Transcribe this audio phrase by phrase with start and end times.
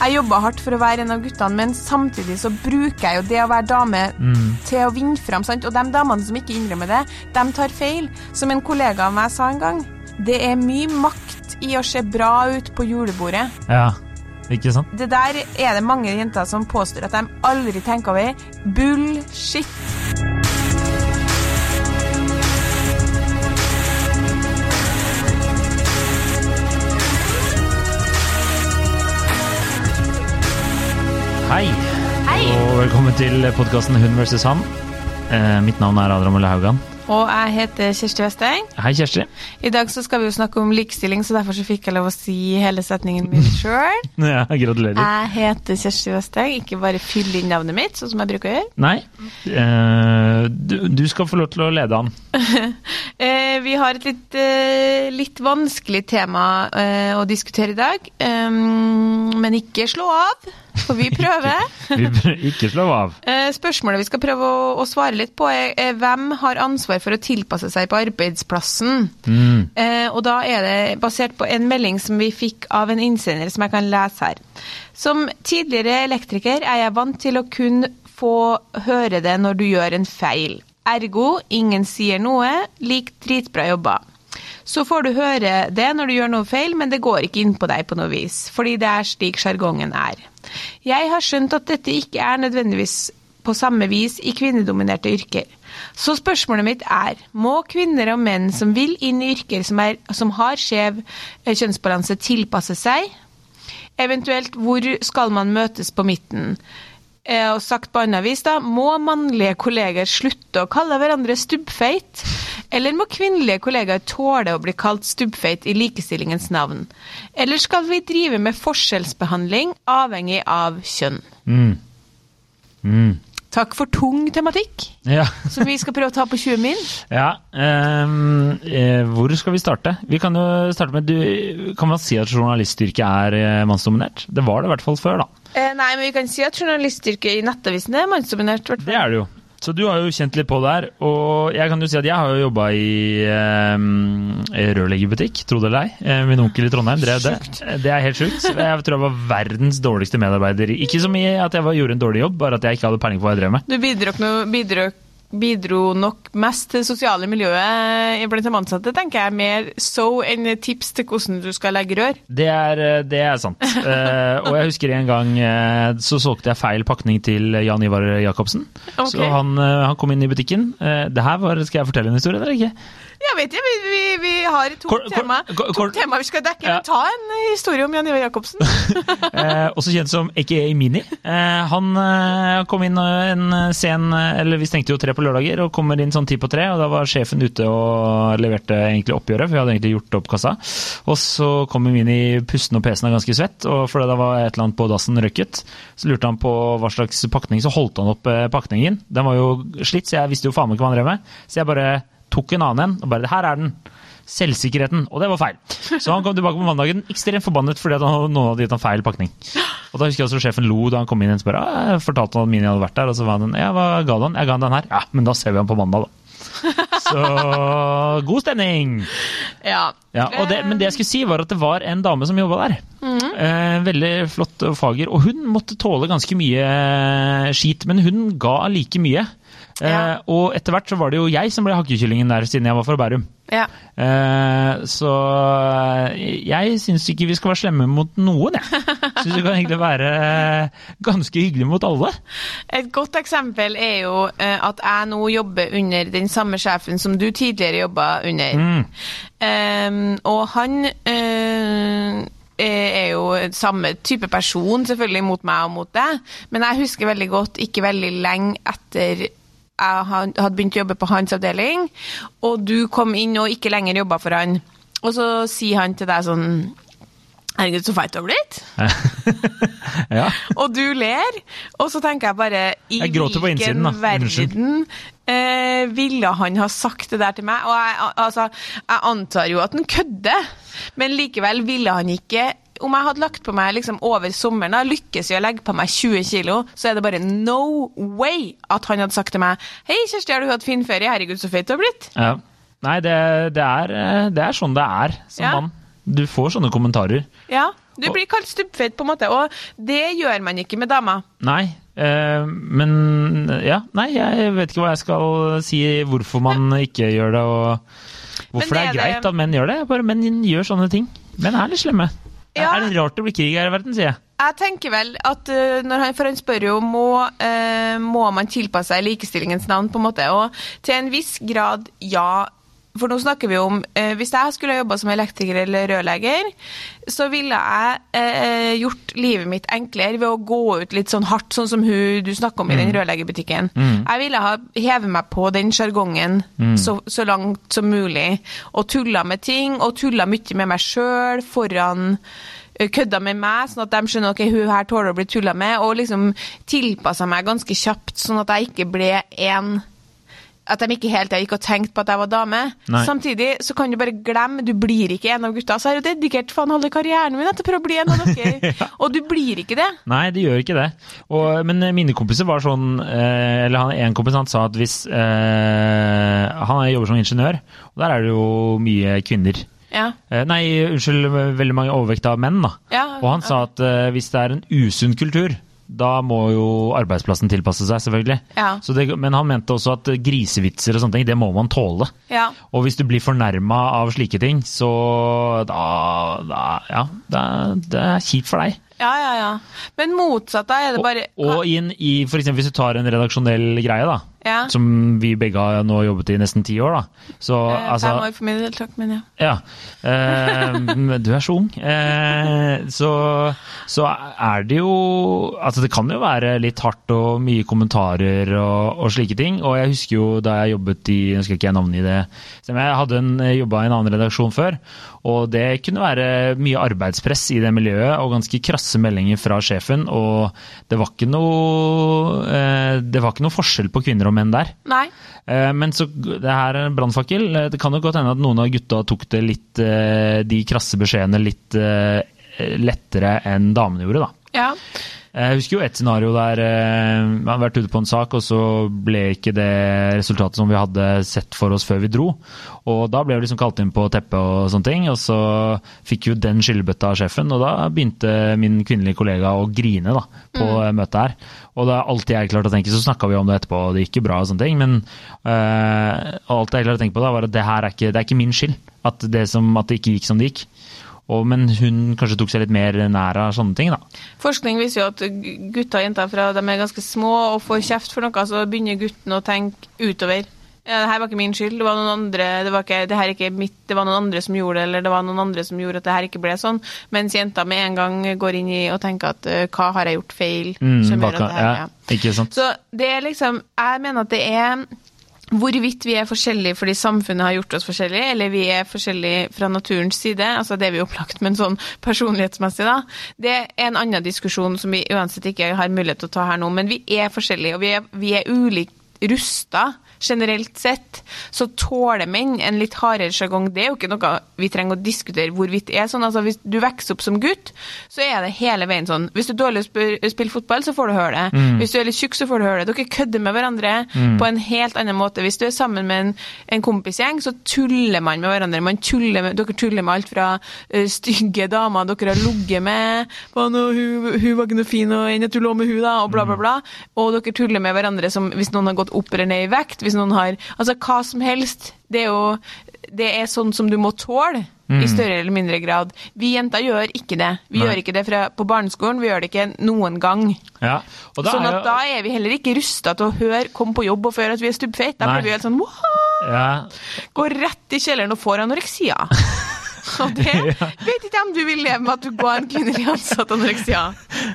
[0.00, 3.24] Jeg jobber hardt for å være en av guttene, men samtidig så bruker jeg jo
[3.28, 4.02] det å være dame
[4.68, 5.44] til å vinne fram.
[5.44, 5.66] Sant?
[5.68, 7.00] Og de damene som ikke innrømmer det,
[7.36, 8.08] de tar feil.
[8.32, 9.82] Som en kollega av meg sa en gang,
[10.24, 13.46] det er mye makt i å se bra ut på julebordet.
[13.68, 13.90] Ja,
[14.50, 14.88] ikke sant?
[14.96, 18.46] Det der er det mange jenter som påstår at de aldri tenker over.
[18.64, 19.99] Bullshit.
[32.80, 34.62] Og velkommen til podkasten Hun versus han.
[35.28, 36.78] Eh, mitt navn er Adrian Mølle Haugan.
[37.10, 38.68] Og jeg heter Kjersti Westeng.
[38.80, 39.24] Hei, Kjersti.
[39.66, 42.08] I dag så skal vi jo snakke om likestilling, så derfor så fikk jeg lov
[42.08, 44.00] å si hele setningen min sjøl.
[44.30, 44.96] Ja, gratulerer.
[44.96, 48.54] Jeg heter Kjersti Westeng, ikke bare fyll inn navnet mitt, sånn som jeg bruker å
[48.54, 48.72] gjøre.
[48.80, 48.96] Nei,
[49.50, 52.12] eh, du, du skal få lov til å lede an.
[53.20, 58.06] Eh, vi har et litt, eh, litt vanskelig tema eh, å diskutere i dag,
[58.48, 60.46] um, men ikke slå av,
[60.86, 61.64] for vi prøver.
[61.90, 63.14] Vi bør ikke slå av.
[63.28, 67.00] Eh, Spørsmålet vi skal prøve å, å svare litt på, er, er hvem har ansvar
[67.02, 69.08] for å tilpasse seg på arbeidsplassen?
[69.26, 69.70] Mm.
[69.74, 73.50] Eh, og da er det basert på en melding som vi fikk av en innsender
[73.52, 74.42] som jeg kan lese her.
[74.96, 77.84] Som tidligere elektriker er jeg vant til å kun
[78.20, 78.34] få
[78.86, 80.58] høre det når du gjør en feil.
[80.90, 82.48] Ergo, ingen sier noe,
[82.84, 84.00] lik dritbra jobba.
[84.64, 87.56] Så får du høre det når du gjør noe feil, men det går ikke inn
[87.58, 90.20] på deg på noe vis, fordi det er slik sjargongen er.
[90.86, 93.10] Jeg har skjønt at dette ikke er nødvendigvis
[93.44, 95.48] på samme vis i kvinnedominerte yrker.
[95.96, 99.96] Så spørsmålet mitt er, må kvinner og menn som vil inn i yrker som, er,
[100.12, 103.08] som har skjev eh, kjønnsbalanse, tilpasse seg?
[104.00, 106.56] Eventuelt, hvor skal man møtes på midten?
[107.24, 112.24] Eh, Og sagt på annet vis, da, må mannlige kolleger slutte å kalle hverandre stubbfeit?
[112.70, 116.84] Eller må kvinnelige kollegaer tåle å bli kalt stubbfeit i likestillingens navn?
[117.34, 121.18] Eller skal vi drive med forskjellsbehandling avhengig av kjønn?
[121.50, 121.72] Mm.
[122.86, 123.10] Mm.
[123.50, 125.24] Takk for tung tematikk, Ja.
[125.50, 126.78] som vi skal prøve å ta på 20 min.
[127.10, 129.96] ja um, eh, hvor skal vi starte?
[130.06, 130.44] Vi kan jo
[130.76, 134.28] starte med du, Kan man si at journalistyrket er eh, mannsdominert?
[134.30, 135.28] Det var det i hvert fall før, da.
[135.58, 138.70] Eh, nei, men vi kan si at journalistyrket i Nettavisen er mannsdominert.
[138.86, 139.26] Det er det jo.
[139.60, 140.86] Så du har jo kjent litt på det her.
[141.04, 145.68] Og jeg kan jo si at jeg har jo jobba i eh, rørleggerbutikk, tro det
[145.68, 145.92] eller ei.
[146.00, 147.34] Eh, min onkel i Trondheim drev det.
[147.84, 148.48] Det er helt sjukt.
[148.48, 150.72] Jeg tror jeg var verdens dårligste medarbeider.
[150.80, 153.02] Ikke så mye at jeg var, gjorde en dårlig jobb, bare at jeg ikke hadde
[153.04, 153.68] peiling på hva jeg drev med.
[153.68, 154.88] Du bidro, no, bidro,
[155.30, 159.36] bidro nok mest til det sosiale miljøet blant de ansatte, tenker jeg.
[159.36, 162.18] Mer so enn tips til hvordan du skal legge rør.
[162.26, 163.60] Det er, eh, det er sant.
[163.62, 168.06] uh, og jeg husker en gang uh, så solgte jeg feil pakning til Jan Ivar
[168.24, 168.66] Jacobsen.
[168.96, 169.12] Okay.
[169.14, 170.72] Så han, uh, han kom inn i butikken.
[170.80, 172.72] Det her var, Skal jeg fortelle en historie, eller ikke?
[173.20, 176.24] Jeg vet ikke, vi, vi, vi har to Kort- tema, kort- to kort- tema vi
[176.26, 176.64] skal dekke.
[176.64, 176.78] Ja.
[176.78, 178.60] Men ta en historie om Jan Ivar Jacobsen.
[179.40, 181.00] Eh, også kjent som aka Mini.
[181.22, 183.44] Eh, han eh, kom inn eh, en
[183.76, 186.66] sen Eller vi stengte jo tre på lørdager, og kommer inn sånn ti på tre.
[186.72, 190.30] Og da var sjefen ute og leverte egentlig oppgjøret, for vi hadde egentlig gjort opp
[190.34, 190.54] kassa.
[191.06, 192.18] Og så kommer Mini
[192.50, 195.62] pustende og pesende ganske svett, og fordi det var et eller annet på dassen røkket,
[196.00, 199.00] så lurte han på hva slags pakning, så holdt han opp eh, pakningen.
[199.08, 199.50] Den var jo
[199.86, 201.36] slitt, så jeg visste jo faen meg ikke hva han drev med.
[201.46, 201.88] Så jeg bare
[202.32, 203.74] tok en annen en, og bare Her er den!
[204.30, 205.08] Selvsikkerheten.
[205.10, 205.56] Og det var feil.
[205.98, 209.02] Så han kom tilbake på mandagen ekstremt forbannet fordi han, noen hadde gitt ham feil
[209.02, 209.32] pakning.
[209.90, 212.04] Og da husker jeg også sjefen lo da han kom inn og spør, ah, jeg
[212.04, 213.10] fortalte han at Mini hadde vært der.
[213.10, 214.38] Og så var han ja, hva ga du han?
[214.38, 214.86] Jeg ga han den her.
[214.92, 216.16] Ja, men da ser vi han på mandag, da.
[217.10, 217.24] Så
[218.26, 219.00] god stemning!
[219.66, 219.90] Ja.
[220.14, 222.38] Ja, og det, men det jeg skulle si var at det var en dame som
[222.38, 222.78] jobba der.
[223.02, 225.10] Eh, veldig flott og fager.
[225.10, 229.26] Og hun måtte tåle ganske mye eh, skit, men hun ga like mye.
[229.80, 232.76] Eh, Og etter hvert så var det jo jeg som ble hakkekyllingen der, siden jeg
[232.76, 233.22] var fra Bærum.
[233.52, 233.64] ja.
[234.00, 235.10] Eh, så
[236.14, 238.82] eh, jeg syns ikke vi skal være slemme mot noen, jeg.
[239.22, 240.68] Syns vi kan egentlig være eh,
[241.04, 242.08] ganske hyggelige mot alle.
[242.72, 247.18] Et godt eksempel er jo eh, at jeg nå jobber under den samme sjefen som
[247.20, 248.56] du tidligere jobba under.
[248.56, 248.84] Mm.
[249.40, 252.22] Eh, og han eh,
[252.60, 253.26] er jo
[253.56, 256.18] samme type person selvfølgelig mot meg og mot deg,
[256.52, 259.26] men jeg husker veldig godt, ikke veldig lenge etter
[259.80, 261.88] jeg hadde begynt å jobbe på hans avdeling,
[262.46, 264.60] og du kom inn og ikke lenger jobba for han.
[265.00, 266.46] Og så sier han til deg sånn
[267.60, 268.60] Herregud, så feit du har blitt.
[270.10, 270.28] Ja.
[270.56, 271.36] Og du ler,
[271.82, 272.60] og så tenker jeg bare
[272.90, 274.70] I Jeg hvilken innsiden, verden
[275.28, 277.66] eh, ville han ha sagt det der til meg?
[277.68, 278.46] Og jeg, altså,
[278.80, 280.48] jeg antar jo at han kødder,
[280.98, 282.48] men likevel ville han ikke
[282.80, 285.74] om jeg hadde lagt på meg liksom over sommeren, da, lykkes i å legge på
[285.76, 289.58] meg 20 kilo, så er det bare no way at han hadde sagt til meg
[289.88, 291.10] Hei, Kjersti, har du hatt fin ferie?
[291.10, 292.10] Herregud, så feit du har blitt.
[292.16, 292.36] ja.
[292.80, 293.12] Nei, det,
[293.52, 295.50] det, er, eh, det er sånn det er som Ja.
[295.60, 295.66] mann.
[296.08, 297.26] Du får sånne kommentarer.
[297.52, 297.66] Ja,
[298.00, 301.22] Du blir kalt stubbfeit, på en måte, og det gjør man ikke med damer.
[301.44, 301.68] Nei,
[302.00, 303.82] Uh, men ja.
[303.92, 308.70] Nei, jeg vet ikke hva jeg skal si hvorfor man ikke gjør det, og hvorfor
[308.70, 309.88] det Men er det- greit at menn gjør det.
[309.90, 311.08] Bare menn gjør sånne ting.
[311.36, 312.06] Menn er litt slemme.
[312.56, 312.72] Ja.
[312.74, 314.20] Er det rart det blir krig her i verden, sier jeg.
[314.40, 318.48] Jeg tenker vel at uh, når han, For han spør jo må, uh, må man
[318.50, 320.26] tilpasse seg likestillingens navn, på en måte.
[320.32, 320.56] Og
[320.86, 322.48] til en viss grad, ja.
[322.98, 326.48] For nå snakker vi om eh, Hvis jeg skulle jobba som elektriker eller rørlegger,
[327.06, 331.52] så ville jeg eh, gjort livet mitt enklere ved å gå ut litt sånn hardt,
[331.54, 333.70] sånn som hun du snakker om i den rørleggerbutikken.
[333.76, 336.40] Jeg ville ha hevet meg på den sjargongen
[336.78, 338.40] så, så langt som mulig,
[338.74, 342.16] og tulla med ting, og tulla mye med meg sjøl foran
[342.88, 345.78] kødda med meg, sånn at de skjønner ok, hun her tåler å bli tulla med,
[345.84, 346.30] og liksom
[346.70, 349.12] tilpassa meg ganske kjapt, sånn at jeg ikke ble
[349.50, 349.80] en
[350.70, 352.60] At de ikke helt gikk og tenkte på at jeg var dame.
[352.92, 353.02] Nei.
[353.08, 355.78] Samtidig så kan du bare glemme, du blir ikke en av gutta.
[355.80, 358.12] Så jeg har jo dedikert faen halve karrieren min til å prøve å bli en
[358.14, 358.72] av dere,
[359.02, 359.88] og du blir ikke det.
[360.10, 360.86] Nei, det gjør ikke det.
[361.32, 365.02] Og, men mine kompiser var sånn eh, Eller han, en kompis han sa at hvis
[365.10, 367.60] eh, Han jobber som ingeniør,
[367.92, 368.46] og der er det jo
[368.82, 369.58] mye kvinner.
[369.90, 370.10] Ja.
[370.30, 371.26] Eh, nei, unnskyld,
[371.58, 372.74] veldig mange overvekt av menn, da.
[372.94, 375.56] Ja, og han sa at eh, hvis det er en usunn kultur,
[376.00, 378.36] da må jo arbeidsplassen tilpasse seg, selvfølgelig.
[378.56, 378.68] Ja.
[378.84, 382.06] Så det, men han mente også at grisevitser og sånne ting, det må man tåle.
[382.30, 382.48] Ja.
[382.70, 384.90] Og hvis du blir fornærma av slike ting, så
[385.68, 385.82] da,
[386.46, 387.02] da Ja,
[387.32, 387.44] det
[387.90, 388.78] det er kjipt for deg.
[389.00, 389.50] ja, ja, ja.
[389.98, 392.96] Men motsatt, da er det bare Og, og inn i, for eksempel hvis du tar
[393.00, 394.20] en redaksjonell greie, da.
[394.40, 394.62] Ja.
[394.72, 397.34] Som vi begge har nå jobbet i nesten ti år, da.
[397.42, 399.20] Så Eh, altså Fem år for min del, takk, men ja.
[399.40, 399.54] Ja.
[400.02, 400.78] Eh,
[401.20, 401.66] du er så ung.
[401.76, 403.10] Eh, så,
[403.90, 404.94] så er det jo
[405.60, 409.60] Altså, det kan jo være litt hardt og mye kommentarer og, og slike ting.
[409.60, 412.18] Og jeg husker jo da jeg jobbet i Nå skal ikke jeg navngi det.
[412.72, 414.80] men Jeg hadde en, jobba i en annen redaksjon før,
[415.28, 416.26] og det kunne være
[416.56, 420.06] mye arbeidspress i det miljøet og ganske krasse meldinger fra sjefen.
[420.08, 420.48] Og
[420.88, 424.72] det var ikke noe eh, Det var ikke noe forskjell på kvinner og menn der.
[424.88, 425.04] Nei.
[425.44, 427.46] Eh, Men så, det her er en brannfakkel.
[427.52, 429.84] Eh, Det kan jo godt hende at noen av gutta tok det litt,
[430.48, 431.76] de krasse beskjedene litt
[432.80, 434.30] lettere enn damene gjorde, da.
[434.56, 434.70] Ja.
[435.30, 438.42] Jeg husker jo et scenario der eh, har hadde vært ute på en sak, og
[438.42, 438.58] så
[438.90, 439.70] ble ikke det
[440.18, 442.32] resultatet som vi hadde sett for oss før vi dro.
[442.90, 445.38] Og da ble vi liksom kalt inn på teppet og sånne ting, og så
[446.08, 450.24] fikk jo den skyllebøtta av sjefen, og da begynte min kvinnelige kollega å grine da,
[450.58, 450.98] på mm.
[450.98, 451.38] møtet her.
[451.78, 454.08] Og da alt jeg klarte å tenke, så snakka vi om det etterpå, og det
[454.08, 454.98] gikk jo bra og sånne ting, men
[455.46, 458.18] eh, alt jeg klarte å tenke på da, var at det her er ikke, det
[458.18, 458.74] er ikke min skyld
[459.06, 460.66] at det, som, at det ikke gikk som det gikk.
[461.30, 464.22] Og, men hun kanskje tok seg litt mer nær av sånne ting, da.
[464.42, 465.22] Forskning viser jo at
[465.74, 468.98] gutter og jenter fra de er ganske små og får kjeft for noe, så begynner
[468.98, 470.48] gutten å tenke utover.
[470.90, 473.18] Ja, det her var ikke min skyld, det var noen andre det var, ikke, det
[473.18, 475.42] her er ikke mitt, det var noen andre som gjorde det, eller det var noen
[475.42, 476.80] andre som gjorde at det her ikke ble sånn.
[477.14, 480.18] Mens jenta med en gang går inn i og tenker at øh, hva har jeg
[480.18, 480.72] gjort feil?
[480.80, 482.16] Mm, som gjør at det her, ja, ja.
[482.16, 482.56] ikke sant?
[482.56, 482.66] Så
[482.96, 484.82] det er liksom Jeg mener at det er
[485.50, 489.70] hvorvidt vi er forskjellige fordi samfunnet har gjort oss forskjellige, eller vi er forskjellige fra
[489.72, 493.00] naturens side, altså det er vi opplagt, men sånn personlighetsmessig, da.
[493.40, 496.60] Det er en annen diskusjon som vi uansett ikke har mulighet til å ta her
[496.62, 498.96] nå, men vi er forskjellige, og vi er, er ulikt
[499.30, 499.90] rusta.
[500.20, 503.70] Generelt sett så tåler menn en litt hardere sjargong.
[503.74, 506.24] Det er jo ikke noe vi trenger å diskutere hvorvidt det er sånn.
[506.26, 507.72] Altså, hvis du vokser opp som gutt,
[508.12, 509.28] så er det hele veien sånn.
[509.34, 511.64] Hvis du er dårlig til å spille fotball, så får du høre det.
[511.80, 512.92] Hvis du er litt tjukk, så får du høre det.
[512.92, 513.94] Dere kødder med hverandre
[514.40, 515.44] på en helt annen måte.
[515.44, 516.34] Hvis du er sammen med en,
[516.76, 518.82] en kompisgjeng, så tuller man med hverandre.
[518.84, 523.30] Man tuller med, dere tuller med alt fra uh, stygge damer dere har ligget med,
[523.54, 526.44] «Hva hun, hun var ikke noe fin, og du lå med hun da, og bla,
[526.48, 526.74] bla, bla.
[527.20, 530.04] Og dere tuller med hverandre som hvis noen har gått opp eller ned i vekt,
[530.10, 531.92] hvis noen har Altså hva som helst.
[532.10, 532.58] Det er jo
[533.10, 534.66] det er sånn som du må tåle.
[534.90, 536.10] I større eller mindre grad.
[536.34, 537.50] Vi jenter gjør ikke det.
[537.70, 537.86] Vi Nei.
[537.86, 540.42] gjør ikke det fra, på barneskolen, vi gjør det ikke noen gang.
[540.82, 540.96] Ja,
[541.36, 544.26] sånn at jo- da er vi heller ikke rusta til å høre, 'kom på jobb
[544.26, 545.18] og føre at vi er stubbfeite.
[545.18, 545.34] Da Nei.
[545.40, 546.84] blir vi helt sånn «Wow!» ja,
[547.34, 549.28] Går rett i kjelleren og får anoreksia.
[550.24, 550.54] Og det
[551.06, 554.02] vet ikke om du vil leve med at du ga en kvinnelig ansatt anoreksia.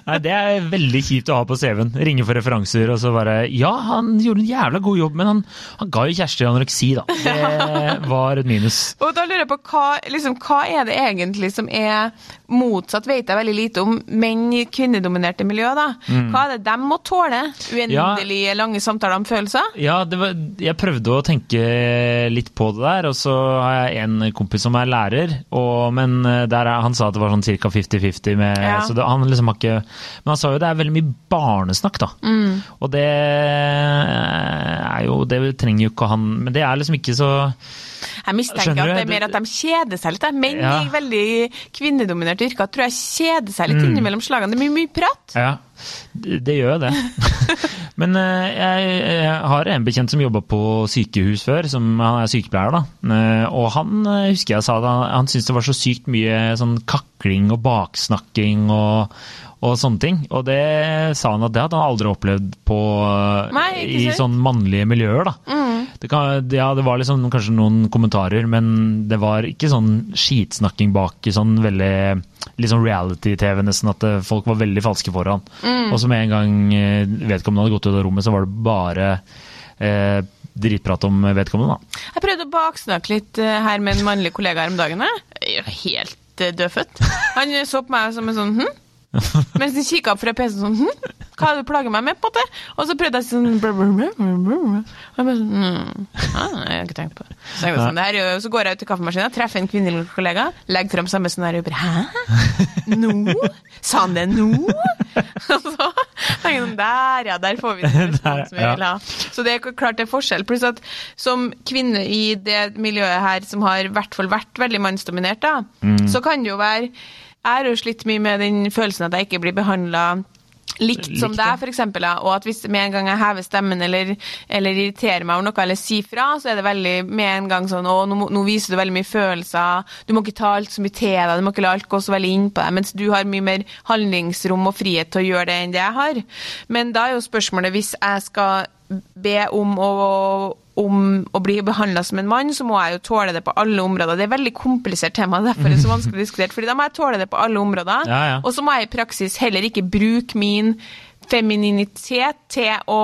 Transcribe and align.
Nei, 0.06 0.18
Det 0.24 0.34
er 0.36 0.68
veldig 0.72 1.02
kjipt 1.08 1.32
å 1.34 1.40
ha 1.40 1.48
på 1.48 1.58
CV-en. 1.60 1.94
Ringe 2.08 2.26
for 2.28 2.38
referanser 2.38 2.92
og 2.94 3.00
så 3.02 3.12
bare 3.16 3.36
Ja, 3.52 3.72
han 3.90 4.16
gjorde 4.24 4.44
en 4.44 4.50
jævla 4.50 4.82
god 4.86 5.00
jobb, 5.02 5.18
men 5.20 5.32
han, 5.32 5.44
han 5.82 5.92
ga 5.94 6.06
jo 6.10 6.18
Kjersti 6.20 6.48
anoreksi, 6.50 6.92
da. 7.00 7.06
Det 7.26 8.10
var 8.10 8.42
et 8.42 8.50
minus. 8.50 8.80
Og 9.04 9.14
da 9.18 9.26
lurer 9.28 9.44
jeg 9.46 9.52
på 9.52 9.60
hva, 9.72 9.86
liksom, 10.14 10.38
hva 10.46 10.62
er 10.70 10.88
det 10.90 10.98
egentlig 11.02 11.52
som 11.56 11.70
er 11.72 12.12
motsatt, 12.52 13.08
vet 13.10 13.26
jeg 13.32 13.40
veldig 13.40 13.56
lite 13.58 13.82
om, 13.82 13.96
menn 14.22 14.48
i 14.54 14.66
kvinnedominerte 14.70 15.46
miljø, 15.48 15.72
da. 15.78 15.88
Hva 16.06 16.44
er 16.46 16.56
det 16.56 16.66
de 16.68 16.76
må 16.86 17.00
tåle? 17.06 17.42
Uendelige 17.74 18.54
lange 18.58 18.82
samtaler 18.84 19.18
om 19.20 19.26
følelser? 19.28 19.74
Ja, 19.82 20.02
det 20.08 20.20
var, 20.22 20.36
jeg 20.62 20.78
prøvde 20.80 21.16
å 21.16 21.24
tenke 21.26 21.64
litt 22.32 22.52
på 22.58 22.70
det 22.76 22.84
der, 22.86 23.10
og 23.10 23.18
så 23.18 23.34
har 23.64 23.76
jeg 23.90 24.04
en 24.06 24.30
kompis 24.38 24.66
som 24.66 24.78
er 24.80 24.90
lærer, 24.90 25.34
og, 25.56 25.94
men 25.94 26.18
der 26.24 26.66
er, 26.66 26.82
han 26.84 26.96
sa 26.98 27.08
at 27.08 27.16
det 27.16 27.22
var 27.22 27.32
sånn 27.32 27.46
ca. 27.46 27.70
50-50 27.72 28.42
Ja. 28.42 28.80
Så 28.84 28.96
det, 28.98 29.06
han 29.06 29.24
liksom 29.30 29.52
har 29.52 29.58
ikke 29.60 29.76
Men 29.86 30.32
han 30.34 30.40
sa 30.42 30.52
jo 30.52 30.60
det 30.60 30.68
er 30.68 30.80
veldig 30.80 30.96
mye 30.96 31.14
barnesnakk, 31.32 32.00
da. 32.02 32.10
Mm. 32.26 32.64
Og 32.82 32.92
det 32.96 33.06
er 34.86 35.06
jo 35.06 35.22
Det 35.30 35.40
trenger 35.62 35.86
jo 35.86 35.94
ikke 35.94 36.10
han 36.12 36.26
Men 36.48 36.56
det 36.56 36.66
er 36.66 36.82
liksom 36.82 36.98
ikke 36.98 37.16
så 37.18 37.30
Jeg 38.26 38.36
mistenker 38.36 38.82
at 38.86 38.96
det 38.98 39.04
er 39.06 39.12
mer 39.12 39.26
at 39.28 39.36
de 39.36 39.42
kjeder 39.50 39.98
seg 40.02 40.16
litt. 40.18 40.28
Menn 40.36 40.60
Ja. 40.62 40.74
i 40.84 40.90
veldig 40.94 41.26
kvinnedominerte 41.76 42.48
yrker 42.50 42.68
tror 42.72 42.88
jeg 42.88 42.96
kjeder 42.98 43.54
seg 43.54 43.70
litt 43.72 43.82
Mm. 43.84 43.92
innimellom 43.92 44.22
slagene. 44.26 44.52
Det 44.52 44.60
er 44.60 44.64
mye, 44.66 44.76
mye 44.76 44.92
prat. 44.94 45.36
Ja, 45.36 45.58
det 46.16 46.44
det 46.46 46.56
gjør 46.60 46.74
jo 46.76 46.80
det. 46.86 46.94
Men 47.98 48.16
eh, 48.20 48.48
jeg, 48.56 48.90
jeg 49.24 49.40
har 49.52 49.70
en 49.72 49.86
bekjent 49.88 50.12
som 50.12 50.20
jobba 50.24 50.42
på 50.42 50.60
sykehus 50.92 51.44
før, 51.48 51.68
som 51.72 51.88
han 52.04 52.24
er 52.24 52.32
sykepleier, 52.32 52.72
da. 52.76 52.84
Eh, 53.16 53.46
Og 53.56 53.70
han 53.76 54.06
eh, 54.06 54.30
husker 54.34 54.56
jeg 54.58 54.64
sa 54.68 54.78
at 54.82 54.84
han, 54.90 55.04
han 55.14 55.28
syntes 55.32 55.48
det 55.48 55.56
var 55.56 55.68
så 55.70 55.76
sykt 55.78 56.08
mye 56.12 56.40
sånn 56.60 56.78
kakling 56.90 57.52
og 57.56 57.62
baksnakking 57.64 58.70
og, 58.74 59.14
og 59.66 59.78
sånne 59.80 60.00
ting. 60.04 60.20
Og 60.32 60.44
det 60.48 61.16
sa 61.18 61.32
han 61.36 61.46
at 61.48 61.54
det 61.56 61.64
hadde 61.64 61.80
han 61.80 61.90
aldri 61.94 62.12
opplevd 62.12 62.58
på, 62.68 62.80
Nei, 63.56 63.70
i 63.86 64.10
sånn 64.16 64.36
mannlige 64.44 64.86
miljøer, 64.92 65.24
da. 65.32 65.36
Mm. 65.48 65.65
Det, 66.02 66.10
kan, 66.12 66.44
ja, 66.52 66.68
det 66.76 66.84
var 66.86 67.00
liksom 67.00 67.24
kanskje 67.34 67.56
noen 67.56 67.86
kommentarer, 67.94 68.48
men 68.50 69.08
det 69.10 69.20
var 69.22 69.48
ikke 69.48 69.72
sånn 69.72 70.12
skitsnakking 70.18 70.94
bak 70.96 71.28
i 71.30 71.34
sånn 71.36 71.58
veldig 71.64 72.70
sånn 72.72 72.86
reality-TV, 72.86 73.64
nesten, 73.66 73.92
at 73.94 74.06
eh, 74.08 74.22
folk 74.26 74.48
var 74.50 74.60
veldig 74.62 74.84
falske 74.86 75.14
foran. 75.16 75.44
Mm. 75.64 75.94
Og 75.94 76.00
så 76.02 76.12
med 76.12 76.26
en 76.26 76.36
gang 76.36 76.56
eh, 76.76 77.18
vedkommende 77.32 77.66
hadde 77.66 77.78
gått 77.78 77.90
ut 77.90 77.94
av 77.96 78.06
rommet, 78.08 78.28
så 78.28 78.36
var 78.36 78.46
det 78.46 78.66
bare 78.68 79.10
eh, 79.80 80.20
dritprat 80.56 81.04
om 81.08 81.26
vedkommende, 81.36 81.76
da. 81.76 82.04
Jeg 82.16 82.24
prøvde 82.24 82.48
å 82.48 82.54
baksnakke 82.54 83.16
litt 83.16 83.42
eh, 83.44 83.60
her 83.66 83.84
med 83.84 83.98
en 83.98 84.08
mannlig 84.08 84.32
kollega 84.36 84.64
her 84.64 84.72
om 84.74 84.80
dagen. 84.80 85.04
jeg. 85.04 85.26
Er 85.60 85.76
helt 85.84 86.18
dødfødt. 86.40 87.04
Han 87.38 87.54
så 87.68 87.84
på 87.84 87.96
meg 87.96 88.16
som 88.16 88.32
en 88.32 88.38
sånn 88.38 88.58
hm? 88.60 88.74
Mens 89.62 89.76
de 89.78 89.84
kikka 89.88 90.14
opp 90.16 90.22
fra 90.22 90.34
PC-en 90.38 90.62
sånn 90.66 90.76
hm? 90.82 91.14
Hva 91.36 91.50
er 91.52 91.58
det 91.58 91.66
du 91.66 91.68
plager 91.68 91.92
meg 91.92 92.04
med? 92.08 92.18
på 92.24 92.30
det? 92.32 92.44
Og 92.80 92.86
så 92.88 92.96
prøvde 92.96 93.20
jeg 93.20 93.28
sånn 93.28 93.58
brr, 93.60 93.74
brr, 93.76 93.90
brr. 93.98 94.12
Og 94.16 95.18
jeg 95.20 95.26
bare 95.28 95.34
sånn 95.36 95.50
mm, 95.52 96.06
ah, 96.32 96.54
Jeg 96.64 96.78
har 96.78 96.86
ikke 96.86 96.96
tenkt 97.02 97.18
på 97.18 97.26
det. 97.28 97.36
Så, 97.58 97.66
jeg 97.68 97.80
sånn, 97.82 97.98
det 98.00 98.06
her 98.08 98.20
er 98.22 98.40
så 98.46 98.52
går 98.54 98.70
jeg 98.70 98.78
ut 98.78 98.82
til 98.86 98.90
kaffemaskinen, 98.94 99.34
treffer 99.36 99.60
en 99.60 99.68
kvinnelig 99.72 100.06
kollega, 100.14 100.46
legger 100.72 100.96
frem 100.96 101.10
samme 101.12 101.32
scenario. 101.34 101.66
bare, 101.66 101.76
Hæ? 101.76 102.64
Nå? 102.96 103.36
Sa 103.86 104.06
han 104.06 104.16
det 104.16 104.26
nå? 104.32 104.48
Og 105.56 105.68
så 105.68 105.90
tenker 106.40 106.54
jeg 106.54 106.62
sånn 106.64 106.78
Der, 106.80 107.30
ja. 107.34 107.38
Der 107.44 107.60
får 107.60 107.78
vi 107.82 107.84
den 107.86 108.16
responsen 108.16 108.56
vi 108.56 108.64
vil 108.64 108.86
ha. 108.88 108.94
Så 109.36 109.44
det 109.46 109.58
er 109.58 109.76
klart 109.76 110.00
det 110.00 110.08
er 110.08 110.12
forskjell. 110.12 110.48
Pluss 110.48 110.64
at 110.68 110.80
som 111.20 111.50
kvinne 111.68 112.06
i 112.08 112.24
det 112.40 112.78
miljøet 112.80 113.20
her 113.28 113.46
som 113.48 113.64
har 113.68 113.84
i 113.88 113.92
hvert 113.96 114.16
fall 114.16 114.32
vært 114.32 114.64
veldig 114.64 114.82
mannsdominert, 114.88 115.44
da, 115.44 115.58
Mm. 115.86 116.08
så 116.10 116.22
kan 116.24 116.42
det 116.44 116.50
jo 116.54 116.58
være 116.58 116.88
Jeg 117.46 117.62
har 117.62 117.68
jo 117.70 117.76
slitt 117.78 118.08
mye 118.10 118.22
med 118.22 118.42
den 118.42 118.72
følelsen 118.74 119.06
at 119.06 119.14
jeg 119.14 119.28
ikke 119.28 119.44
blir 119.44 119.54
behandla 119.54 120.06
likt 120.82 121.08
som 121.20 121.32
Likt, 121.32 121.40
deg, 121.40 121.62
f.eks., 121.62 121.80
og 122.26 122.30
at 122.34 122.46
hvis 122.48 122.64
med 122.72 122.88
en 122.88 122.96
gang 122.96 123.10
jeg 123.12 123.22
hever 123.22 123.46
stemmen 123.46 123.82
eller, 123.86 124.12
eller 124.50 124.76
irriterer 124.76 125.24
meg 125.24 125.38
over 125.38 125.48
noe 125.48 125.64
eller 125.64 125.80
sier 125.80 126.08
fra, 126.08 126.34
så 126.42 126.52
er 126.52 126.60
det 126.60 126.66
veldig 126.66 126.96
med 127.08 127.32
en 127.32 127.50
gang 127.52 127.70
sånn 127.72 127.88
å, 127.88 127.96
nå, 128.10 128.28
nå 128.34 128.44
viser 128.48 128.74
du 128.74 128.80
veldig 128.82 128.96
mye 128.98 129.08
følelser, 129.08 129.98
du 130.08 130.16
må 130.16 130.26
ikke 130.26 130.38
ta 130.42 130.56
alt 130.58 130.74
så 130.74 130.84
mye 130.84 130.96
til 130.96 131.16
deg, 131.16 131.36
du 131.40 131.48
må 131.48 131.54
ikke 131.56 131.66
la 131.66 131.76
alt 131.78 131.90
gå 131.92 132.02
så 132.04 132.16
veldig 132.16 132.34
inn 132.38 132.50
på 132.52 132.64
deg, 132.64 132.76
mens 132.80 132.96
du 132.98 133.06
har 133.14 133.30
mye 133.30 133.46
mer 133.46 133.66
handlingsrom 133.92 134.72
og 134.72 134.76
frihet 134.76 135.14
til 135.14 135.24
å 135.24 135.28
gjøre 135.30 135.50
det 135.52 135.60
enn 135.62 135.76
det 135.76 135.84
jeg 135.84 136.00
har. 136.00 136.24
Men 136.68 136.96
da 136.96 137.08
er 137.08 137.16
jo 137.16 137.24
spørsmålet, 137.24 137.76
hvis 137.76 137.94
jeg 137.96 138.26
skal 138.28 138.72
be 138.90 139.40
om 139.56 139.74
å 139.82 139.94
om 140.76 141.24
å 141.32 141.40
bli 141.40 141.62
behandla 141.64 142.04
som 142.04 142.20
en 142.20 142.28
mann, 142.28 142.50
så 142.52 142.66
må 142.68 142.76
jeg 142.84 142.98
jo 142.98 143.04
tåle 143.08 143.32
det 143.36 143.46
på 143.46 143.54
alle 143.56 143.80
områder. 143.80 144.18
Det 144.18 144.26
er 144.26 144.28
et 144.28 144.34
veldig 144.36 144.52
komplisert 144.58 145.16
tema, 145.16 145.40
derfor 145.44 145.70
er 145.70 145.76
det 145.76 145.84
så 145.86 145.92
vanskelig 145.92 146.20
å 146.20 146.24
diskutere. 146.26 146.52
fordi 146.52 146.68
da 146.68 146.76
må 146.76 146.88
jeg 146.90 146.98
tåle 146.98 147.20
det 147.22 147.30
på 147.32 147.40
alle 147.40 147.62
områder. 147.62 148.10
Ja, 148.12 148.22
ja. 148.34 148.42
Og 148.44 148.52
så 148.52 148.66
må 148.66 148.76
jeg 148.76 148.90
i 148.90 148.92
praksis 148.98 149.38
heller 149.40 149.64
ikke 149.64 149.86
bruke 149.88 150.36
min 150.38 150.74
femininitet 151.32 152.44
til 152.52 152.76
å 152.92 153.00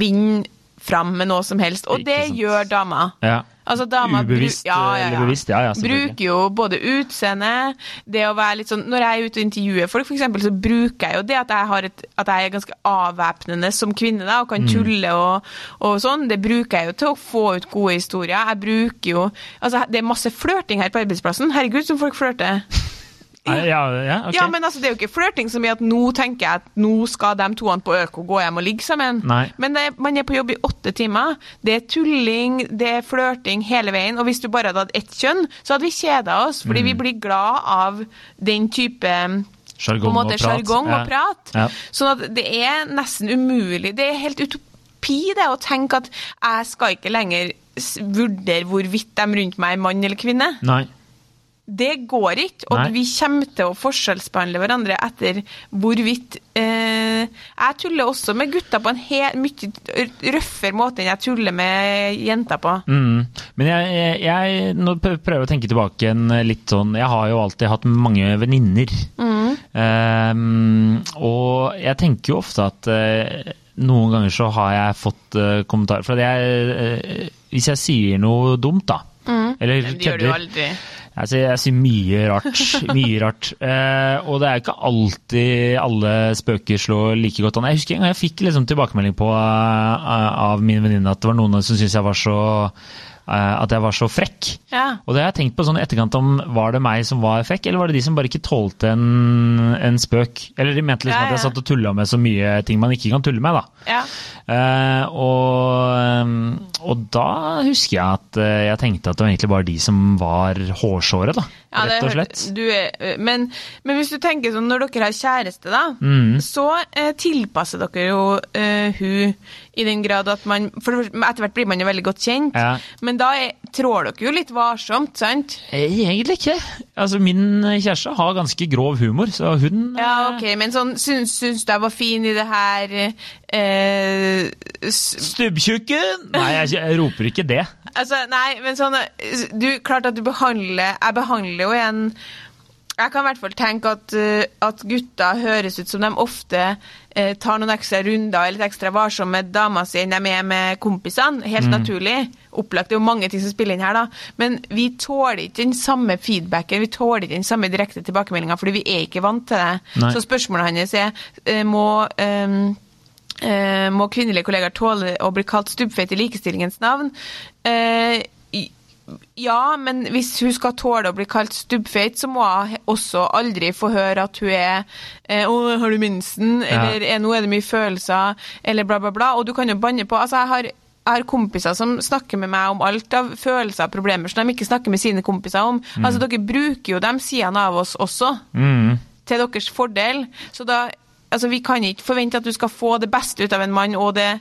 vinne 0.00 0.46
fram 0.80 1.12
med 1.18 1.28
noe 1.28 1.44
som 1.44 1.60
helst. 1.60 1.90
Og 1.92 2.06
det 2.08 2.22
gjør 2.32 2.64
damer. 2.70 3.12
Ja. 3.20 3.42
Altså, 3.70 3.86
dama 3.86 4.20
ja, 4.66 4.76
ja, 4.98 5.06
eller 5.06 5.20
bevisst, 5.24 5.48
ja, 5.52 5.60
ja. 5.68 5.72
Bruker 5.78 6.24
jo 6.24 6.38
både 6.58 6.80
utseende, 6.98 7.50
det 8.10 8.24
å 8.26 8.34
være 8.34 8.58
litt 8.60 8.72
sånn 8.72 8.82
Når 8.90 9.04
jeg 9.04 9.10
er 9.20 9.26
ute 9.28 9.38
og 9.40 9.44
intervjuer 9.46 9.90
folk, 9.92 10.10
eksempel, 10.10 10.42
så 10.42 10.50
bruker 10.50 11.06
jeg 11.06 11.20
jo 11.20 11.22
det 11.30 11.36
at 11.38 11.54
jeg, 11.54 11.68
har 11.70 11.88
et, 11.88 12.04
at 12.18 12.32
jeg 12.34 12.48
er 12.48 12.54
ganske 12.56 12.78
avvæpnende 12.90 13.70
som 13.76 13.94
kvinne 13.94 14.26
da, 14.26 14.40
og 14.42 14.48
kan 14.50 14.60
Mm. 14.60 14.68
tulle 14.74 15.12
og, 15.14 15.46
og 15.80 15.96
sånn. 16.02 16.26
Det 16.28 16.40
bruker 16.42 16.78
jeg 16.82 16.90
jo 16.90 16.92
til 17.00 17.08
å 17.12 17.16
få 17.16 17.44
ut 17.56 17.70
gode 17.70 17.94
historier. 17.96 18.36
Jeg 18.50 18.60
bruker 18.60 19.10
jo 19.14 19.30
Altså, 19.62 19.84
det 19.88 19.98
er 20.02 20.06
masse 20.10 20.30
flørting 20.30 20.82
her 20.82 20.90
på 20.90 21.00
arbeidsplassen. 21.00 21.52
Herregud, 21.54 21.86
som 21.86 21.98
folk 21.98 22.14
flørter. 22.18 22.62
Ja, 23.48 23.56
ja, 23.64 24.18
okay. 24.28 24.34
Ja, 24.36 24.46
men 24.52 24.64
altså, 24.64 24.82
det 24.82 24.90
er 24.90 24.92
jo 24.92 24.98
ikke 24.98 25.14
flørting 25.14 25.48
som 25.48 25.64
i 25.64 25.70
at 25.72 25.80
nå 25.80 26.00
tenker 26.16 26.44
jeg 26.44 26.60
at 26.60 26.66
nå 26.80 27.06
skal 27.08 27.38
de 27.40 27.46
toene 27.56 27.80
på 27.84 27.94
Øko 27.96 28.24
gå 28.28 28.40
hjem 28.42 28.60
og 28.60 28.66
ligge 28.66 28.84
sammen. 28.84 29.22
Nei. 29.24 29.46
Men 29.56 29.76
det, 29.78 29.84
man 29.96 30.20
er 30.20 30.26
på 30.28 30.36
jobb 30.36 30.52
i 30.52 30.58
åtte 30.66 30.92
timer. 30.96 31.38
Det 31.64 31.76
er 31.78 31.86
tulling, 31.88 32.60
det 32.68 32.90
er 32.98 33.06
flørting 33.06 33.64
hele 33.64 33.94
veien. 33.96 34.20
Og 34.20 34.28
hvis 34.28 34.42
du 34.44 34.50
bare 34.52 34.70
hadde 34.70 34.84
hatt 34.84 34.92
ett 34.98 35.16
kjønn, 35.16 35.46
så 35.62 35.74
hadde 35.74 35.88
vi 35.88 35.94
kjeda 35.96 36.36
oss, 36.50 36.60
fordi 36.68 36.84
vi 36.90 36.94
blir 37.00 37.16
glad 37.22 37.64
av 37.64 38.04
den 38.36 38.68
type 38.68 39.16
Sjargong 39.80 40.18
Jargong 40.36 40.90
og 40.90 40.98
og 40.98 41.08
prat. 41.08 41.54
Ja. 41.56 41.68
Sånn 41.96 42.12
at 42.12 42.26
det 42.36 42.44
er 42.44 42.84
nesten 42.92 43.32
umulig. 43.32 43.94
Det 43.96 44.10
er 44.10 44.20
helt 44.20 44.42
utopi 44.44 45.20
det 45.36 45.48
å 45.48 45.56
tenke 45.56 46.02
at 46.02 46.10
jeg 46.12 46.68
skal 46.74 46.98
ikke 46.98 47.12
lenger 47.16 47.54
vurdere 48.04 48.68
hvorvidt 48.68 49.14
de 49.16 49.24
rundt 49.40 49.60
meg 49.62 49.78
er 49.78 49.80
mann 49.80 50.04
eller 50.04 50.20
kvinne. 50.20 50.52
Nei. 50.66 50.82
Det 51.70 51.92
går 52.10 52.40
ikke, 52.42 52.66
og 52.72 52.78
Nei. 52.80 52.86
vi 52.96 53.02
kommer 53.06 53.46
til 53.54 53.68
å 53.70 53.74
forskjellsbehandle 53.78 54.58
hverandre 54.62 54.96
etter 55.06 55.38
hvorvidt 55.70 56.38
eh, 56.58 57.28
Jeg 57.30 57.76
tuller 57.82 58.10
også 58.10 58.34
med 58.34 58.50
gutter 58.50 58.82
på 58.82 58.90
en 58.90 58.98
helt 59.04 59.38
mye 59.38 60.32
røffere 60.34 60.74
måte 60.74 61.04
enn 61.04 61.10
jeg 61.12 61.22
tuller 61.28 61.54
med 61.54 62.18
jenter 62.26 62.58
på. 62.64 62.72
Mm. 62.90 63.20
Men 63.60 63.70
jeg, 63.70 63.92
jeg, 63.94 64.18
jeg 64.26 64.74
nå 64.80 64.96
prø- 65.04 65.16
prøver 65.22 65.46
å 65.46 65.50
tenke 65.52 65.70
tilbake 65.70 66.10
en 66.10 66.26
litt 66.48 66.66
sånn 66.72 66.96
Jeg 66.98 67.06
har 67.12 67.28
jo 67.30 67.40
alltid 67.44 67.70
hatt 67.70 67.86
mange 67.86 68.32
venninner. 68.42 68.94
Mm. 69.20 69.56
Eh, 69.70 70.44
og 71.20 71.78
jeg 71.80 71.98
tenker 72.00 72.34
jo 72.34 72.40
ofte 72.42 72.66
at 72.70 72.90
eh, 72.90 73.52
noen 73.80 74.10
ganger 74.12 74.32
så 74.34 74.48
har 74.52 74.72
jeg 74.74 74.96
fått 75.00 75.36
uh, 75.40 75.62
kommentarer 75.70 76.04
For 76.04 76.18
at 76.18 76.20
jeg, 76.20 76.72
eh, 76.74 77.28
hvis 77.54 77.68
jeg 77.70 77.80
sier 77.80 78.18
noe 78.20 78.58
dumt, 78.60 78.84
da, 78.90 78.98
eller 79.30 79.80
Men 79.86 79.94
det 79.96 80.04
gjør 80.04 80.18
du 80.20 80.24
jo 80.26 80.32
kødder 80.32 80.34
aldri. 80.36 80.66
Jeg 81.20 81.30
sier, 81.30 81.44
jeg 81.50 81.60
sier 81.62 81.76
mye 81.76 82.22
rart. 82.30 82.62
Mye 82.94 83.20
rart. 83.24 83.52
Eh, 83.70 84.28
og 84.30 84.40
det 84.40 84.48
er 84.48 84.60
ikke 84.60 84.72
alltid 84.88 85.76
alle 85.78 86.12
spøker 86.38 86.80
slår 86.80 87.18
like 87.20 87.42
godt 87.44 87.58
an. 87.60 87.68
Jeg 87.70 87.78
husker 87.78 87.94
en 87.96 88.02
gang 88.04 88.12
jeg 88.14 88.18
fikk 88.18 88.42
liksom 88.46 88.64
tilbakemelding 88.66 89.14
på 89.18 89.28
eh, 89.30 90.08
av 90.48 90.64
min 90.64 90.80
venninne 90.82 91.12
at 91.12 91.20
det 91.20 91.30
var 91.30 91.36
noen 91.38 91.60
som 91.60 91.76
syntes 91.76 91.94
jeg 91.94 92.06
var 92.06 92.18
så 92.18 92.36
at 93.30 93.70
jeg 93.70 93.82
var 93.84 93.94
så 93.94 94.08
frekk. 94.10 94.48
Ja. 94.72 94.84
Og 95.04 95.14
det 95.14 95.22
har 95.22 95.28
jeg 95.30 95.36
tenkt 95.40 95.56
på 95.58 95.66
sånn 95.66 95.78
i 95.78 95.82
etterkant 95.84 96.16
om 96.18 96.32
var 96.56 96.72
det 96.74 96.80
meg 96.82 97.04
som 97.06 97.20
var 97.22 97.44
frekk, 97.46 97.68
eller 97.68 97.82
var 97.82 97.90
det 97.90 97.98
de 97.98 98.02
som 98.06 98.16
bare 98.18 98.30
ikke 98.30 98.42
tålte 98.46 98.90
en, 98.94 99.04
en 99.76 99.98
spøk? 100.00 100.46
Eller 100.58 100.74
de 100.74 100.82
mente 100.86 101.06
liksom 101.06 101.20
Ja, 101.20 101.28
at 101.30 101.36
jeg 101.36 101.44
satt 101.44 101.60
og 101.60 101.66
tulla 101.68 101.92
med 101.94 102.10
så 102.10 102.18
mye 102.20 102.56
ting 102.66 102.80
man 102.82 102.94
ikke 102.96 103.12
kan 103.12 103.22
tulle 103.26 103.42
med, 103.44 103.60
da. 103.60 103.88
ja. 103.90 104.02
Eh, 104.50 105.04
og, 105.14 105.94
ehm, 105.94 106.38
og 106.82 107.04
da 107.14 107.28
husker 107.66 107.96
jeg 108.00 108.18
at 108.18 108.38
eh, 108.42 108.64
jeg 108.66 108.80
tenkte 108.82 109.12
at 109.12 109.18
det 109.20 109.22
var 109.24 109.30
egentlig 109.30 109.52
bare 109.52 109.68
de 109.68 109.76
som 109.82 110.00
var 110.18 110.58
hårsåre, 110.82 111.36
da. 111.36 111.44
Ja, 111.70 111.84
rett 111.86 112.02
og 112.02 112.10
slett. 112.16 112.40
Du 112.56 112.64
er, 112.66 113.16
men, 113.22 113.44
men 113.86 113.96
hvis 114.00 114.08
du 114.10 114.18
tenker 114.18 114.50
sånn, 114.50 114.66
når 114.66 114.88
dere 114.88 115.04
har 115.10 115.14
kjæreste, 115.14 115.70
da, 115.70 115.82
Mm. 116.00 116.40
så 116.42 116.64
eh, 116.92 117.12
tilpasser 117.14 117.78
dere 117.84 118.08
jo 118.08 118.22
eh, 118.58 118.90
hun 118.98 119.34
i 119.80 119.84
den 119.86 120.02
grad 120.02 120.26
at 120.28 120.42
man 120.50 120.66
For 120.82 120.98
etter 121.06 121.44
hvert 121.44 121.54
blir 121.54 121.68
man 121.70 121.78
jo 121.80 121.86
veldig 121.86 122.02
godt 122.04 122.18
kjent, 122.26 122.56
Ja. 122.58 122.72
men 123.06 123.16
da 123.20 123.28
er, 123.38 123.52
trår 123.72 124.10
dere 124.10 124.26
jo 124.26 124.32
litt 124.34 124.50
varsomt, 124.50 125.14
sant? 125.16 125.60
Eh, 125.70 125.86
Egentlig 126.02 126.40
ikke. 126.40 126.56
Altså, 126.98 127.20
min 127.22 127.62
kjæreste 127.62 128.16
har 128.18 128.34
ganske 128.34 128.66
grov 128.72 128.98
humor, 128.98 129.30
så 129.30 129.54
hun 129.62 129.94
Ja, 129.96 130.10
eh, 130.10 130.34
ok, 130.36 130.56
men 130.58 130.72
sånn, 130.74 130.96
syns, 130.98 131.36
syns 131.38 131.62
du 131.64 131.70
jeg 131.72 131.80
var 131.86 131.94
fin 131.94 132.24
i 132.26 132.34
det 132.34 132.46
her 132.50 132.96
eh, 133.52 134.50
Stubbtjukken! 134.90 136.30
Nei, 136.34 136.48
jeg, 136.58 136.74
jeg 136.76 136.98
roper 137.00 137.30
ikke 137.30 137.44
det. 137.46 137.62
Altså, 137.94 138.22
nei, 138.30 138.60
men 138.64 138.78
sånn 138.78 138.96
Du, 139.56 139.66
klart 139.86 140.06
at 140.08 140.16
du 140.16 140.22
behandler 140.26 140.96
Jeg 140.96 141.16
behandler 141.16 141.64
jo 141.64 141.74
en 141.74 142.00
Jeg 143.00 143.12
kan 143.12 143.24
i 143.24 143.28
hvert 143.30 143.40
fall 143.40 143.54
tenke 143.56 143.94
at, 143.96 144.14
eh, 144.14 144.44
at 144.60 144.82
gutter 144.84 145.38
høres 145.40 145.78
ut 145.80 145.88
som 145.88 146.04
de 146.04 146.10
ofte 146.20 146.60
eh, 147.16 147.30
tar 147.40 147.60
noen 147.60 147.72
ekstra 147.72 148.02
runder 148.04 148.42
eller 148.42 148.58
litt 148.58 148.66
ekstra 148.66 148.90
varsomme 148.92 149.38
med 149.38 149.54
dama 149.54 149.86
si 149.88 150.02
enn 150.02 150.12
de 150.12 150.18
er 150.28 150.44
med 150.44 150.76
kompisene. 150.84 151.40
Helt 151.48 151.70
naturlig. 151.72 152.18
Opplagt. 152.60 152.90
Det 152.90 152.98
er 152.98 153.00
jo 153.00 153.06
mange 153.06 153.30
ting 153.32 153.40
som 153.40 153.54
spiller 153.54 153.78
inn 153.78 153.84
her, 153.86 153.96
da. 153.96 154.04
Men 154.42 154.58
vi 154.68 154.90
tåler 155.00 155.46
ikke 155.46 155.62
den 155.62 155.72
samme 155.78 156.18
feedbacken, 156.20 156.84
vi 156.84 156.90
tåler 156.92 157.24
ikke 157.24 157.38
den 157.38 157.46
samme 157.46 157.72
direkte 157.72 158.04
tilbakemeldinga, 158.04 158.58
fordi 158.60 158.76
vi 158.76 158.84
er 158.84 159.06
ikke 159.06 159.24
vant 159.24 159.48
til 159.48 159.56
det. 159.56 159.96
Nei. 160.02 160.12
Så 160.12 160.24
spørsmålet 160.26 160.68
hans 160.68 160.94
er 161.00 161.26
eh, 161.46 161.64
må 161.64 162.04
eh, 162.20 162.58
må 163.90 164.08
kvinnelige 164.12 164.44
kollegaer 164.44 164.74
tåle 164.76 165.16
å 165.20 165.30
bli 165.32 165.42
kalt 165.48 165.68
stubbfeit 165.72 166.12
i 166.12 166.16
likestillingens 166.16 166.80
navn? 166.80 167.10
Eh, 167.64 168.22
Ja, 169.34 169.74
men 169.76 170.04
hvis 170.14 170.28
hun 170.38 170.52
skal 170.54 170.76
tåle 170.78 171.10
å 171.10 171.14
bli 171.16 171.24
kalt 171.26 171.50
stubbfeit, 171.56 172.14
så 172.20 172.28
må 172.30 172.44
hun 172.46 172.76
også 172.92 173.24
aldri 173.34 173.72
få 173.74 173.88
høre 173.90 174.22
at 174.22 174.38
hun 174.38 174.50
er 174.54 174.84
eh, 175.28 175.46
'Å, 175.48 175.78
har 175.80 175.90
du 175.90 175.98
mensen?' 175.98 176.62
Eller 176.62 177.00
ja. 177.02 177.18
'Nå 177.18 177.32
er 177.34 177.40
det 177.40 177.50
mye 177.50 177.64
følelser', 177.64 178.36
eller 178.62 178.84
bla, 178.84 179.00
bla, 179.00 179.10
bla. 179.10 179.32
Og 179.34 179.46
du 179.46 179.52
kan 179.52 179.66
jo 179.68 179.74
banne 179.74 180.04
på 180.06 180.14
Altså, 180.14 180.36
jeg 180.36 180.48
har, 180.48 180.62
jeg 180.62 180.72
har 181.06 181.22
kompiser 181.26 181.74
som 181.74 181.98
snakker 181.98 182.38
med 182.38 182.50
meg 182.50 182.70
om 182.70 182.82
alt 182.82 183.12
av 183.14 183.32
følelser 183.34 183.84
og 183.88 183.90
problemer 183.92 184.28
som 184.30 184.46
de 184.46 184.54
ikke 184.54 184.68
snakker 184.70 184.90
med 184.90 185.00
sine 185.00 185.22
kompiser 185.22 185.60
om. 185.66 185.82
Altså, 186.04 186.20
dere 186.20 186.38
bruker 186.38 186.92
jo 186.94 187.00
de 187.00 187.18
sidene 187.18 187.58
av 187.58 187.74
oss 187.82 187.96
også 187.96 188.38
Mm. 188.54 188.98
til 189.26 189.38
deres 189.38 189.68
fordel. 189.70 190.26
Så 190.52 190.64
da 190.64 190.90
Altså, 191.30 191.48
Vi 191.48 191.60
kan 191.62 191.84
ikke 191.86 192.02
forvente 192.02 192.36
at 192.40 192.44
du 192.44 192.52
skal 192.52 192.68
få 192.68 192.96
det 193.00 193.10
beste 193.10 193.44
ut 193.44 193.52
av 193.52 193.62
en 193.62 193.72
mann. 193.72 193.94
og 193.94 194.14
det, 194.14 194.40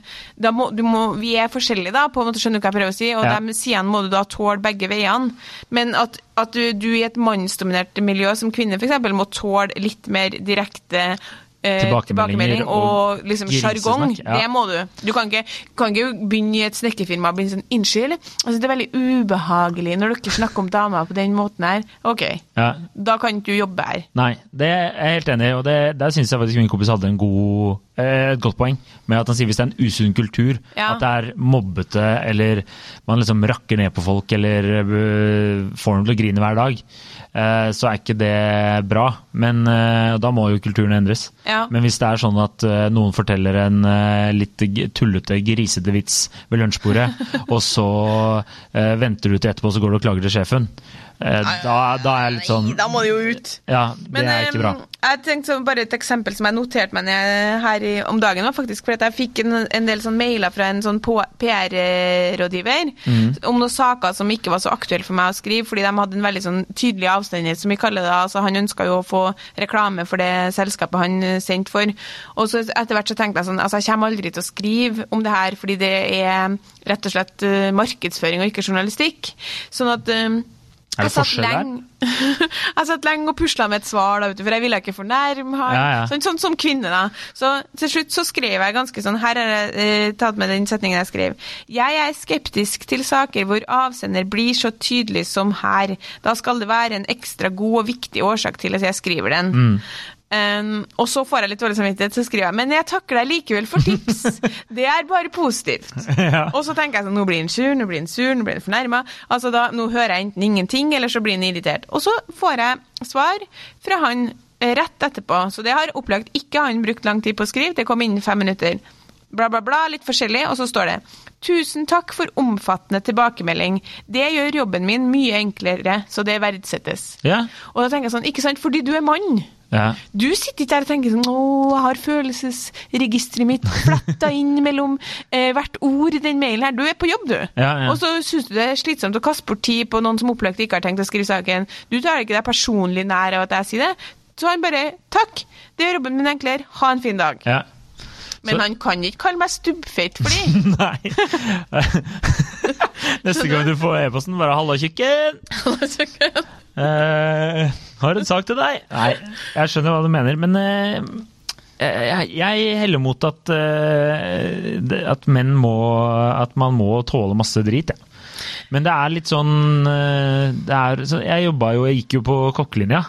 må, 0.53 0.69
du 0.75 0.83
må, 0.83 1.13
Vi 1.19 1.35
er 1.37 1.47
forskjellige, 1.47 1.93
da, 1.93 2.07
på 2.09 2.21
en 2.21 2.31
måte, 2.31 2.41
skjønner 2.41 2.59
du 2.59 2.65
hva 2.65 2.71
jeg 2.71 2.79
prøver 2.79 2.93
å 2.93 2.97
si? 2.97 3.11
Og 3.15 3.23
Ja. 3.25 3.39
de 3.39 3.53
sidene 3.53 3.89
må 3.89 4.01
du 4.01 4.09
da 4.09 4.23
tåle 4.25 4.57
begge 4.61 4.89
veiene. 4.89 5.33
Men 5.69 5.93
at, 5.95 6.17
at 6.37 6.51
du, 6.51 6.73
du 6.73 6.89
i 6.95 7.03
et 7.05 7.15
mannsdominert 7.17 7.93
miljø 8.01 8.33
som 8.35 8.51
kvinne 8.51 8.79
f.eks. 8.81 8.99
må 9.13 9.29
tåle 9.29 9.69
litt 9.77 10.07
mer 10.07 10.29
direkte 10.29 11.17
eh, 11.63 11.81
tilbakemelding 11.83 12.63
og 12.67 12.83
og 12.89 13.23
liksom 13.27 13.49
sjargong. 13.51 14.15
ja. 14.23 14.37
Det 14.39 14.49
må 14.49 14.65
du. 14.69 14.77
Du 15.05 15.11
kan 15.13 15.29
ikke, 15.29 15.43
kan 15.77 15.95
ikke 15.95 16.27
begynne 16.29 16.55
i 16.55 16.61
et 16.67 16.75
snekkerfirma 16.77 17.29
og 17.29 17.35
bli 17.35 17.49
sånn 17.49 17.63
'Unnskyld, 17.71 18.13
altså, 18.45 18.57
det 18.59 18.63
er 18.63 18.75
veldig 18.75 18.89
ubehagelig 18.93 19.97
når 19.99 20.15
dere 20.15 20.31
snakker 20.37 20.59
om 20.59 20.69
damer 20.69 21.05
på 21.05 21.13
den 21.17 21.33
måten 21.35 21.63
her'. 21.65 21.83
OK, 22.03 22.23
Ja. 22.57 22.73
da 22.95 23.17
kan 23.17 23.35
ikke 23.41 23.51
du 23.51 23.57
jobbe 23.59 23.83
her. 23.85 24.03
Nei, 24.15 24.37
det 24.55 24.67
er 24.67 24.91
jeg 24.93 25.13
helt 25.23 25.29
enig 25.29 25.49
i, 25.49 25.53
og 25.53 25.63
det, 25.63 25.97
der 25.99 26.09
syns 26.09 26.29
jeg 26.31 26.39
faktisk 26.39 26.57
min 26.57 26.69
kompis 26.69 26.87
hadde 26.89 27.07
en 27.07 27.17
god, 27.17 27.77
eh, 27.97 28.31
et 28.33 28.39
godt 28.41 28.57
poeng. 28.57 28.77
Med 29.07 29.17
at 29.19 29.27
han 29.27 29.35
sier 29.35 29.45
hvis 29.47 29.57
det 29.57 29.65
er 29.65 29.71
en 29.71 29.85
usunn 29.87 30.13
kultur, 30.13 30.57
Ja. 30.77 30.93
at 30.93 30.99
det 30.99 31.09
er 31.09 31.33
mobbete, 31.35 32.23
eller 32.29 32.63
man 33.07 33.19
liksom 33.19 33.43
rakker 33.43 33.77
ned 33.77 33.91
på 33.93 34.01
folk, 34.01 34.31
eller 34.31 34.83
øh, 34.83 35.69
får 35.75 35.95
dem 35.95 36.05
til 36.05 36.15
å 36.15 36.17
grine 36.17 36.39
hver 36.39 36.55
dag, 36.55 36.73
eh, 36.77 37.18
så 37.29 37.89
er 37.89 37.99
ikke 37.99 38.15
det 38.17 38.87
bra. 38.89 39.05
Men 39.37 39.61
eh, 39.69 40.15
da 40.21 40.31
må 40.33 40.47
jo 40.49 40.61
kulturen 40.63 40.95
endres. 40.97 41.27
Ja. 41.45 41.65
Men 41.71 41.83
hvis 41.85 41.99
det 42.01 42.07
er 42.07 42.21
sånn 42.21 42.39
at 42.41 42.65
eh, 42.65 42.87
noen 42.93 43.13
forteller 43.15 43.59
en 43.67 43.83
eh, 43.85 44.31
litt 44.35 44.63
tullete, 44.97 45.37
grisete 45.45 45.93
vits 45.93 46.23
ved 46.49 46.63
lunsjbordet, 46.63 47.09
og 47.53 47.61
så 47.63 47.89
eh, 48.73 48.95
venter 49.01 49.35
du 49.35 49.37
til 49.37 49.51
etterpå, 49.51 49.71
så 49.75 49.83
går 49.83 49.93
du 49.93 49.99
og 49.99 50.07
klager 50.07 50.25
til 50.25 50.35
sjefen, 50.39 50.67
eh, 50.69 51.08
da, 51.19 51.97
da 51.99 52.11
er 52.15 52.23
jeg 52.29 52.33
litt 52.37 52.47
sånn 52.47 52.69
Da 52.79 52.85
må 52.87 53.01
det 53.03 53.09
jo 53.09 53.17
ut. 53.33 53.49
Ja, 53.67 53.81
det 53.99 54.11
Men 54.15 54.27
er 54.31 54.45
ikke 54.47 54.61
bra. 54.61 54.69
eh, 54.79 54.85
jeg 55.09 55.21
tenkte 55.25 55.57
bare 55.67 55.81
et 55.83 55.93
eksempel 55.95 56.35
som 56.35 56.45
jeg 56.47 56.55
noterte 56.55 56.95
meg 56.95 57.07
her 57.63 57.83
i, 57.83 57.93
om 58.07 58.19
dagen. 58.19 58.43
var 58.47 58.53
faktisk 58.55 58.85
for 58.87 58.93
at 58.95 59.01
Jeg 59.09 59.15
fikk 59.17 59.41
en, 59.45 59.67
en 59.71 59.85
del 59.89 59.99
sånn 60.03 60.15
mailer 60.19 60.49
fra 60.55 60.69
en 60.71 60.81
sånn 60.81 60.99
PR-rådgiver 60.99 62.91
Mm. 63.05 63.35
om 63.47 63.59
noen 63.59 63.71
saker 63.71 64.13
som 64.15 64.29
ikke 64.31 64.51
var 64.51 64.59
så 64.63 64.71
aktuelle 64.73 65.03
for 65.05 65.13
meg 65.17 65.31
å 65.31 65.37
skrive, 65.37 65.65
fordi 65.67 65.83
de 65.85 65.91
hadde 65.99 66.17
en 66.17 66.25
veldig 66.25 66.43
sånn 66.43 66.59
tydelig 66.75 67.09
avstendighet, 67.11 67.57
som 67.61 67.69
vi 67.73 67.77
kaller 67.79 68.01
det. 68.05 68.11
altså 68.11 68.41
Han 68.43 68.55
ønska 68.63 68.85
jo 68.87 68.99
å 68.99 69.05
få 69.05 69.23
reklame 69.57 70.05
for 70.07 70.17
det 70.17 70.53
selskapet 70.55 70.99
han 70.99 71.23
eh, 71.23 71.39
sendte 71.43 71.71
for. 71.71 71.85
Og 72.37 72.49
så 72.51 72.63
etter 72.67 72.95
hvert 72.95 73.09
så 73.11 73.15
tenkte 73.19 73.39
jeg 73.41 73.49
sånn 73.51 73.59
altså 73.59 73.77
Jeg 73.79 73.89
kommer 73.91 74.07
aldri 74.11 74.31
til 74.31 74.41
å 74.43 74.45
skrive 74.45 75.05
om 75.11 75.23
det 75.23 75.31
her, 75.31 75.55
fordi 75.59 75.75
det 75.79 75.93
er 76.21 76.57
rett 76.89 77.05
og 77.05 77.11
slett 77.11 77.43
eh, 77.43 77.71
markedsføring 77.75 78.41
og 78.43 78.51
ikke 78.51 78.65
journalistikk. 78.67 79.33
Sånn 79.71 79.91
at 79.93 80.07
eh, 80.13 80.41
Er 80.99 81.07
det 81.07 81.13
satt 81.13 81.25
forskjell 81.25 81.47
der? 81.47 81.69
jeg 81.99 82.87
satt 82.89 83.05
lenge 83.09 83.31
og 83.31 83.37
pusla 83.39 83.67
med 83.71 83.81
et 83.81 83.89
svar, 83.89 84.23
da, 84.23 84.29
for 84.35 84.55
jeg 84.55 84.63
ville 84.63 84.79
ikke 84.81 84.95
fornærme 84.95 85.59
han. 85.59 85.75
Ja, 85.75 85.87
ja. 85.95 86.03
Sånn, 86.11 86.23
sånn 86.25 86.41
som 86.41 86.57
kvinne, 86.59 86.91
da. 86.91 87.01
Så 87.37 87.51
til 87.79 87.93
slutt 87.93 88.15
så 88.15 88.25
skrev 88.27 88.55
jeg 88.59 88.75
ganske 88.75 89.03
sånn 89.03 89.19
Her 89.19 89.39
har 89.39 89.53
jeg 89.55 89.73
eh, 89.83 90.11
tatt 90.19 90.39
med 90.39 90.51
den 90.51 90.67
setningen 90.69 91.01
jeg 91.01 91.11
skrev. 91.11 91.49
Jeg 91.79 91.99
er 92.03 92.15
skeptisk 92.17 92.87
til 92.89 93.03
saker 93.07 93.49
hvor 93.49 93.65
avsender 93.79 94.27
blir 94.29 94.55
så 94.57 94.71
tydelig 94.75 95.25
som 95.31 95.55
her. 95.63 95.97
Da 96.25 96.35
skal 96.39 96.61
det 96.61 96.69
være 96.71 97.01
en 97.01 97.09
ekstra 97.11 97.51
god 97.51 97.83
og 97.83 97.91
viktig 97.91 98.23
årsak 98.25 98.59
til 98.61 98.77
at 98.77 98.85
jeg 98.85 98.97
skriver 98.99 99.35
den. 99.35 99.53
Mm. 99.55 99.75
Um, 100.29 100.83
og 101.01 101.07
så 101.09 101.23
får 101.25 101.41
jeg 101.41 101.49
litt 101.55 101.61
dårlig 101.63 101.77
samvittighet, 101.79 102.13
så 102.13 102.21
skriver 102.21 102.45
jeg 102.45 102.57
men 102.59 102.73
jeg 102.75 102.85
takker 102.91 103.17
deg 103.17 103.29
likevel 103.31 103.65
for 103.69 103.81
tips. 103.81 104.37
Det 104.77 104.85
er 104.85 105.07
bare 105.09 105.31
positivt. 105.33 105.93
Ja. 106.29 106.43
Og 106.53 106.61
så 106.67 106.75
tenker 106.77 106.99
jeg 106.99 107.07
sånn, 107.07 107.15
nå 107.17 107.23
blir 107.25 107.39
han 107.39 107.49
sur, 107.49 107.71
nå 107.77 107.87
blir 107.89 108.01
han 108.03 108.09
sur, 108.09 108.33
nå 108.35 108.45
blir 108.45 108.59
han 108.59 108.65
fornærma. 108.65 108.99
Altså 109.33 109.49
da, 109.53 109.69
nå 109.73 109.87
hører 109.89 110.13
jeg 110.13 110.27
enten 110.27 110.45
ingenting, 110.45 110.91
eller 110.93 111.09
så 111.09 111.21
blir 111.25 111.37
han 111.39 111.45
irritert. 111.47 111.87
Og 111.95 112.03
så 112.05 112.13
får 112.37 112.61
jeg 112.61 113.07
svar 113.09 113.45
fra 113.85 113.97
han 114.03 114.27
eh, 114.59 114.75
rett 114.77 115.07
etterpå. 115.07 115.41
Så 115.55 115.65
det 115.65 115.73
har 115.73 115.93
opplagt 115.97 116.29
ikke 116.37 116.61
han 116.67 116.83
brukt 116.85 117.07
lang 117.07 117.23
tid 117.25 117.39
på 117.39 117.47
å 117.47 117.49
skrive, 117.49 117.73
det 117.79 117.87
kom 117.89 118.03
innen 118.05 118.21
fem 118.21 118.43
minutter. 118.43 118.77
Bla, 119.29 119.49
bla, 119.49 119.63
bla, 119.65 119.83
litt 119.89 120.05
forskjellig, 120.05 120.43
og 120.51 120.57
så 120.59 120.69
står 120.69 120.91
det 120.91 120.99
Tusen 121.45 121.85
takk 121.87 122.11
for 122.13 122.29
omfattende 122.41 122.99
tilbakemelding. 123.05 123.79
Det 124.11 124.25
gjør 124.35 124.57
jobben 124.63 124.85
min 124.85 125.07
mye 125.09 125.37
enklere, 125.39 126.01
så 126.11 126.25
det 126.27 126.41
verdsettes. 126.43 127.13
Ja. 127.23 127.45
Og 127.73 127.85
da 127.85 127.87
tenker 127.93 128.09
jeg 128.09 128.17
sånn, 128.17 128.27
ikke 128.27 128.43
sant, 128.43 128.59
fordi 128.59 128.83
du 128.85 128.91
er 128.97 129.05
mann. 129.05 129.39
Ja. 129.71 129.91
Du 130.17 130.25
sitter 130.33 130.63
ikke 130.65 130.69
der 130.71 130.81
og 130.81 130.87
tenker 130.89 131.11
sånn 131.13 131.27
Å, 131.29 131.33
jeg 131.75 131.81
har 131.83 131.99
følelsesregisteret 132.01 133.45
mitt 133.45 133.67
fletta 133.83 134.31
inn 134.33 134.55
mellom 134.65 134.95
eh, 135.29 135.51
hvert 135.53 135.77
ord 135.85 136.15
i 136.17 136.21
den 136.23 136.39
mailen 136.41 136.65
her. 136.65 136.73
Du 136.73 136.81
er 136.89 136.97
på 136.97 137.05
jobb, 137.09 137.27
du. 137.29 137.35
Ja, 137.37 137.71
ja. 137.83 137.89
Og 137.91 137.99
så 138.01 138.09
syns 138.25 138.47
du 138.49 138.55
det 138.57 138.65
er 138.71 138.79
slitsomt 138.81 139.15
å 139.19 139.21
kaste 139.21 139.45
bort 139.45 139.61
tid 139.67 139.85
på 139.93 140.01
noen 140.01 140.17
som 140.17 140.31
opplagt 140.33 140.59
ikke 140.65 140.79
har 140.79 140.85
tenkt 140.87 141.03
å 141.03 141.05
skrive 141.05 141.27
saken. 141.29 141.67
Du 141.93 141.99
tar 142.01 142.23
ikke 142.23 142.33
deg 142.39 142.47
personlig 142.49 143.05
nær 143.05 143.37
av 143.37 143.45
at 143.45 143.53
jeg 143.59 143.69
sier 143.75 143.85
det. 143.85 143.93
Så 144.39 144.47
han 144.49 144.61
bare 144.63 144.95
Takk, 145.13 145.43
det 145.77 145.85
gjør 145.85 145.99
jobben 145.99 146.17
min 146.17 146.31
enklere. 146.33 146.65
Ha 146.81 146.91
en 146.95 147.01
fin 147.05 147.17
dag. 147.21 147.37
ja. 147.45 147.61
Men 148.41 148.55
Så- 148.55 148.61
han 148.61 148.75
kan 148.79 149.01
ikke 149.03 149.17
kalle 149.19 149.37
meg 149.41 149.49
stubbfeit 149.51 150.15
fordi 150.15 150.61
Nei. 150.79 150.99
Neste 153.27 153.47
gang 153.51 153.65
du 153.67 153.73
får 153.75 153.97
e-posten, 154.05 154.37
bare 154.39 154.55
'halla, 154.55 154.77
tjukken'. 154.79 155.39
Eh, 156.79 157.71
har 158.01 158.19
en 158.19 158.27
sak 158.27 158.45
til 158.49 158.57
deg. 158.59 158.81
Nei, 158.91 159.09
jeg 159.55 159.71
skjønner 159.73 159.95
hva 159.95 160.03
du 160.05 160.09
mener, 160.13 160.37
men 160.39 160.55
eh, 160.59 160.99
jeg, 161.79 162.29
jeg 162.39 162.77
heller 162.81 163.01
mot 163.03 163.23
at, 163.27 163.51
eh, 163.55 165.03
at 165.13 165.27
menn 165.31 165.53
må 165.55 165.73
At 166.35 166.55
man 166.59 166.75
må 166.75 167.01
tåle 167.07 167.37
masse 167.39 167.63
drit, 167.67 167.93
jeg. 167.93 168.05
Men 168.71 168.83
det 168.85 168.91
er 168.93 169.11
litt 169.13 169.29
sånn 169.31 169.87
eh, 169.89 170.51
det 170.67 170.75
er, 170.75 171.01
Jeg 171.25 171.47
jobba 171.49 171.73
jo, 171.75 171.87
jeg 171.89 172.01
gikk 172.03 172.19
jo 172.19 172.25
på 172.29 172.37
kokkelinja. 172.59 173.01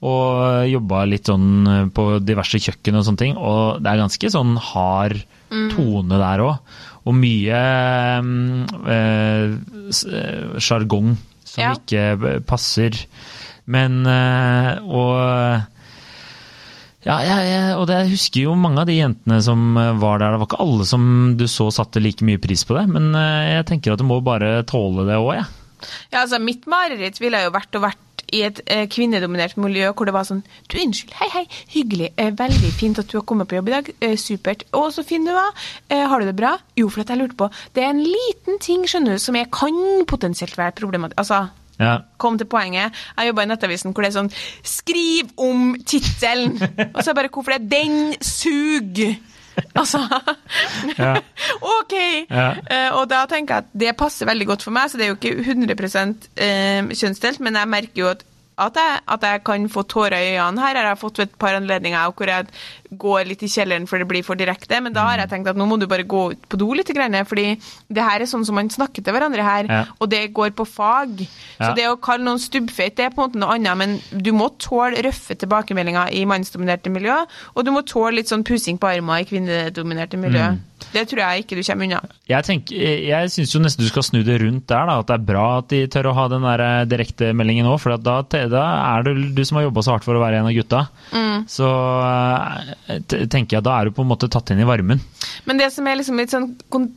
Og 0.00 0.64
jobba 0.70 1.02
litt 1.04 1.28
sånn 1.28 1.90
på 1.92 2.04
diverse 2.24 2.56
kjøkken 2.64 2.96
og 2.96 3.04
sånne 3.04 3.20
ting. 3.20 3.34
Og 3.36 3.82
det 3.84 3.90
er 3.90 4.00
ganske 4.00 4.30
sånn 4.32 4.54
hard 4.70 5.18
tone 5.74 6.20
der 6.22 6.40
òg. 6.46 6.78
Og 7.04 7.16
mye 7.16 7.60
sjargong 8.24 8.88
eh, 8.88 9.52
eh, 10.16 10.58
sjargong 10.60 11.12
som 11.44 11.62
Ja. 11.64 11.72
ikke 11.74 12.40
passer. 12.46 12.96
Men 13.70 14.00
eh, 14.08 14.80
Og 14.82 15.68
ja, 17.00 17.16
jeg, 17.24 17.44
jeg, 17.48 17.76
og 17.80 17.86
det, 17.88 17.96
jeg 18.02 18.12
husker 18.12 18.42
jo 18.44 18.58
mange 18.60 18.82
av 18.82 18.88
de 18.90 18.98
jentene 18.98 19.38
som 19.44 19.72
eh, 19.80 19.94
var 20.02 20.20
der. 20.20 20.34
Det 20.34 20.42
var 20.42 20.50
ikke 20.50 20.64
alle 20.66 20.86
som 20.88 21.04
du 21.40 21.46
så 21.48 21.70
satte 21.72 22.02
like 22.02 22.26
mye 22.28 22.40
pris 22.42 22.66
på 22.68 22.76
det, 22.76 22.84
men 22.92 23.14
eh, 23.16 23.54
jeg 23.54 23.70
tenker 23.70 23.94
at 23.94 24.02
du 24.02 24.08
må 24.08 24.20
bare 24.24 24.58
tåle 24.68 25.06
det 25.08 25.16
òg, 25.16 25.32
jeg. 25.38 25.48
Ja, 26.12 26.26
altså, 26.26 26.36
mitt 26.44 26.66
mareritt 26.68 27.16
ville 27.22 27.40
jo 27.40 27.54
vært 27.54 27.78
å 27.78 27.80
vært 27.86 28.24
i 28.36 28.42
et 28.46 28.60
eh, 28.70 28.84
kvinnedominert 28.92 29.56
miljø 29.58 29.88
hvor 29.96 30.06
det 30.06 30.12
var 30.14 30.26
sånn 30.28 30.42
Du, 30.68 30.76
unnskyld, 30.78 31.14
hei, 31.18 31.30
hei, 31.32 31.42
hyggelig, 31.72 32.10
eh, 32.20 32.28
veldig 32.36 32.72
fint 32.76 33.00
at 33.00 33.08
du 33.10 33.16
har 33.16 33.24
kommet 33.26 33.48
på 33.50 33.56
jobb 33.56 33.70
i 33.72 33.74
dag, 33.78 33.88
eh, 34.04 34.14
supert. 34.20 34.66
Og 34.76 34.90
så 34.94 35.02
fin 35.06 35.24
du 35.26 35.32
var. 35.34 35.56
Har 35.90 36.20
du 36.20 36.28
det 36.28 36.36
bra? 36.38 36.52
Jo, 36.78 36.90
for 36.92 37.02
at 37.02 37.10
jeg 37.10 37.22
lurte 37.22 37.38
på 37.40 37.48
Det 37.74 37.82
er 37.82 37.94
en 37.94 38.04
liten 38.04 38.60
ting, 38.62 38.84
skjønner 38.84 39.16
du, 39.16 39.22
som 39.24 39.40
jeg 39.40 39.48
kan 39.54 40.04
potensielt 40.10 40.54
være 40.60 40.76
problematisk 40.78 41.18
Altså, 41.24 41.40
Ja. 41.80 41.96
kom 42.20 42.36
til 42.38 42.46
poenget. 42.50 42.92
Jeg 43.16 43.30
jobba 43.30 43.46
i 43.46 43.50
Nettavisen 43.50 43.94
hvor 43.94 44.04
det 44.04 44.10
er 44.10 44.18
sånn 44.18 44.30
Skriv 44.66 45.30
om 45.40 45.74
tittelen! 45.88 46.58
Og 46.94 47.02
så 47.02 47.10
er 47.12 47.18
bare 47.18 47.32
Hvorfor 47.32 47.56
det? 47.56 47.70
Den 47.72 48.14
suger! 48.20 49.16
Altså 49.74 50.00
Ja. 50.98 51.14
OK! 51.78 51.94
Ja. 52.30 52.50
Uh, 52.64 53.00
og 53.00 53.08
da 53.10 53.24
tenker 53.30 53.54
jeg 53.60 53.66
at 53.66 53.78
det 53.82 53.96
passer 53.98 54.28
veldig 54.28 54.46
godt 54.52 54.64
for 54.66 54.74
meg, 54.74 54.90
så 54.90 55.00
det 55.00 55.06
er 55.06 55.12
jo 55.12 55.18
ikke 55.18 55.42
100 55.42 55.74
eh, 56.36 56.92
kjønnsdelt, 56.96 57.40
men 57.44 57.58
jeg 57.58 57.72
merker 57.72 58.04
jo 58.04 58.10
at 58.12 58.24
at 58.60 58.76
jeg, 58.76 59.00
at 59.08 59.22
jeg 59.24 59.40
kan 59.46 59.68
få 59.72 59.82
tårer 59.88 60.18
i 60.20 60.34
øynene. 60.36 60.60
Her 60.60 60.76
jeg 60.76 60.82
har 60.82 60.90
jeg 60.90 61.00
fått 61.00 61.18
ved 61.18 61.30
et 61.30 61.38
par 61.40 61.56
anledninger 61.56 62.12
hvor 62.16 62.28
jeg 62.28 62.46
går 62.98 63.24
litt 63.28 63.42
i 63.42 63.46
kjelleren 63.46 63.86
for 63.86 63.98
det 63.98 64.08
blir 64.08 64.24
for 64.26 64.34
direkte, 64.34 64.80
men 64.82 64.92
da 64.92 65.04
har 65.06 65.18
jeg 65.22 65.30
tenkt 65.30 65.48
at 65.52 65.56
nå 65.56 65.66
må 65.68 65.78
du 65.78 65.86
bare 65.86 66.02
gå 66.02 66.32
ut 66.32 66.48
på 66.48 66.58
do 66.58 66.72
litt, 66.74 66.88
fordi 66.90 67.60
det 67.88 68.02
her 68.02 68.20
er 68.20 68.26
sånn 68.26 68.44
som 68.44 68.54
man 68.54 68.68
snakker 68.68 69.04
til 69.04 69.12
hverandre 69.14 69.42
her, 69.42 69.64
Ja. 69.68 69.84
og 70.00 70.10
det 70.10 70.32
går 70.34 70.50
på 70.50 70.66
fag. 70.66 71.18
Så 71.58 71.70
Ja. 71.70 71.72
det 71.74 71.86
å 71.86 72.00
kalle 72.00 72.24
noen 72.24 72.38
stubbfeit, 72.38 72.96
det 72.96 73.04
er 73.06 73.10
på 73.10 73.22
en 73.24 73.30
måte 73.30 73.38
noe 73.38 73.54
annet, 73.54 73.76
men 73.76 74.00
du 74.22 74.32
må 74.32 74.50
tåle 74.58 74.96
røffe 75.02 75.36
tilbakemeldinger 75.38 76.12
i 76.12 76.24
mannsdominerte 76.24 76.90
miljø, 76.90 77.24
og 77.54 77.64
du 77.64 77.70
må 77.70 77.82
tåle 77.86 78.16
litt 78.16 78.26
sånn 78.28 78.42
pusing 78.44 78.78
på 78.78 78.88
armer 78.96 79.20
i 79.20 79.24
kvinnedominerte 79.24 80.18
miljø. 80.18 80.56
Det 80.92 81.06
tror 81.08 81.18
jeg 81.20 81.44
ikke 81.44 81.56
du 81.56 81.62
kommer 81.62 81.84
unna. 81.84 82.00
Jeg, 82.26 82.42
tenker, 82.42 82.74
jeg 83.06 83.28
syns 83.30 83.52
jo 83.54 83.60
nesten 83.60 83.84
du 83.84 83.88
skal 83.90 84.02
snu 84.02 84.22
det 84.24 84.40
rundt 84.40 84.66
der, 84.66 84.86
da, 84.86 84.98
at 84.98 85.06
det 85.06 85.14
er 85.14 85.26
bra 85.28 85.58
at 85.58 85.68
de 85.68 85.86
tør 85.86 86.08
å 86.10 86.14
ha 86.14 86.26
den 86.28 86.42
der 86.42 86.60
eh, 86.60 86.84
direktemeldingen 86.86 87.66
òg, 87.66 87.78
for 87.78 87.96
da, 87.98 88.22
da 88.22 88.96
er 88.96 89.02
det 89.04 89.34
du 89.36 89.44
som 89.44 89.58
har 89.58 89.64
jobba 89.68 89.82
så 89.84 89.92
hardt 89.92 90.04
for 90.04 90.14
å 90.14 90.20
være 90.24 90.40
en 90.40 90.46
av 90.46 90.52
gutta. 90.56 90.88
Så 91.46 91.68
t- 91.68 92.74
tenker 93.30 93.58
jeg 93.58 93.64
da 93.66 93.76
er 93.76 93.88
du 93.88 93.94
på 93.96 94.02
en 94.04 94.10
måte 94.10 94.28
tatt 94.32 94.50
inn 94.52 94.62
i 94.62 94.66
varmen. 94.68 95.00
Men 95.46 95.60
det 95.60 95.70
som 95.74 95.86
er 95.86 95.98
liksom 96.00 96.18
litt 96.20 96.32
sånn, 96.32 96.48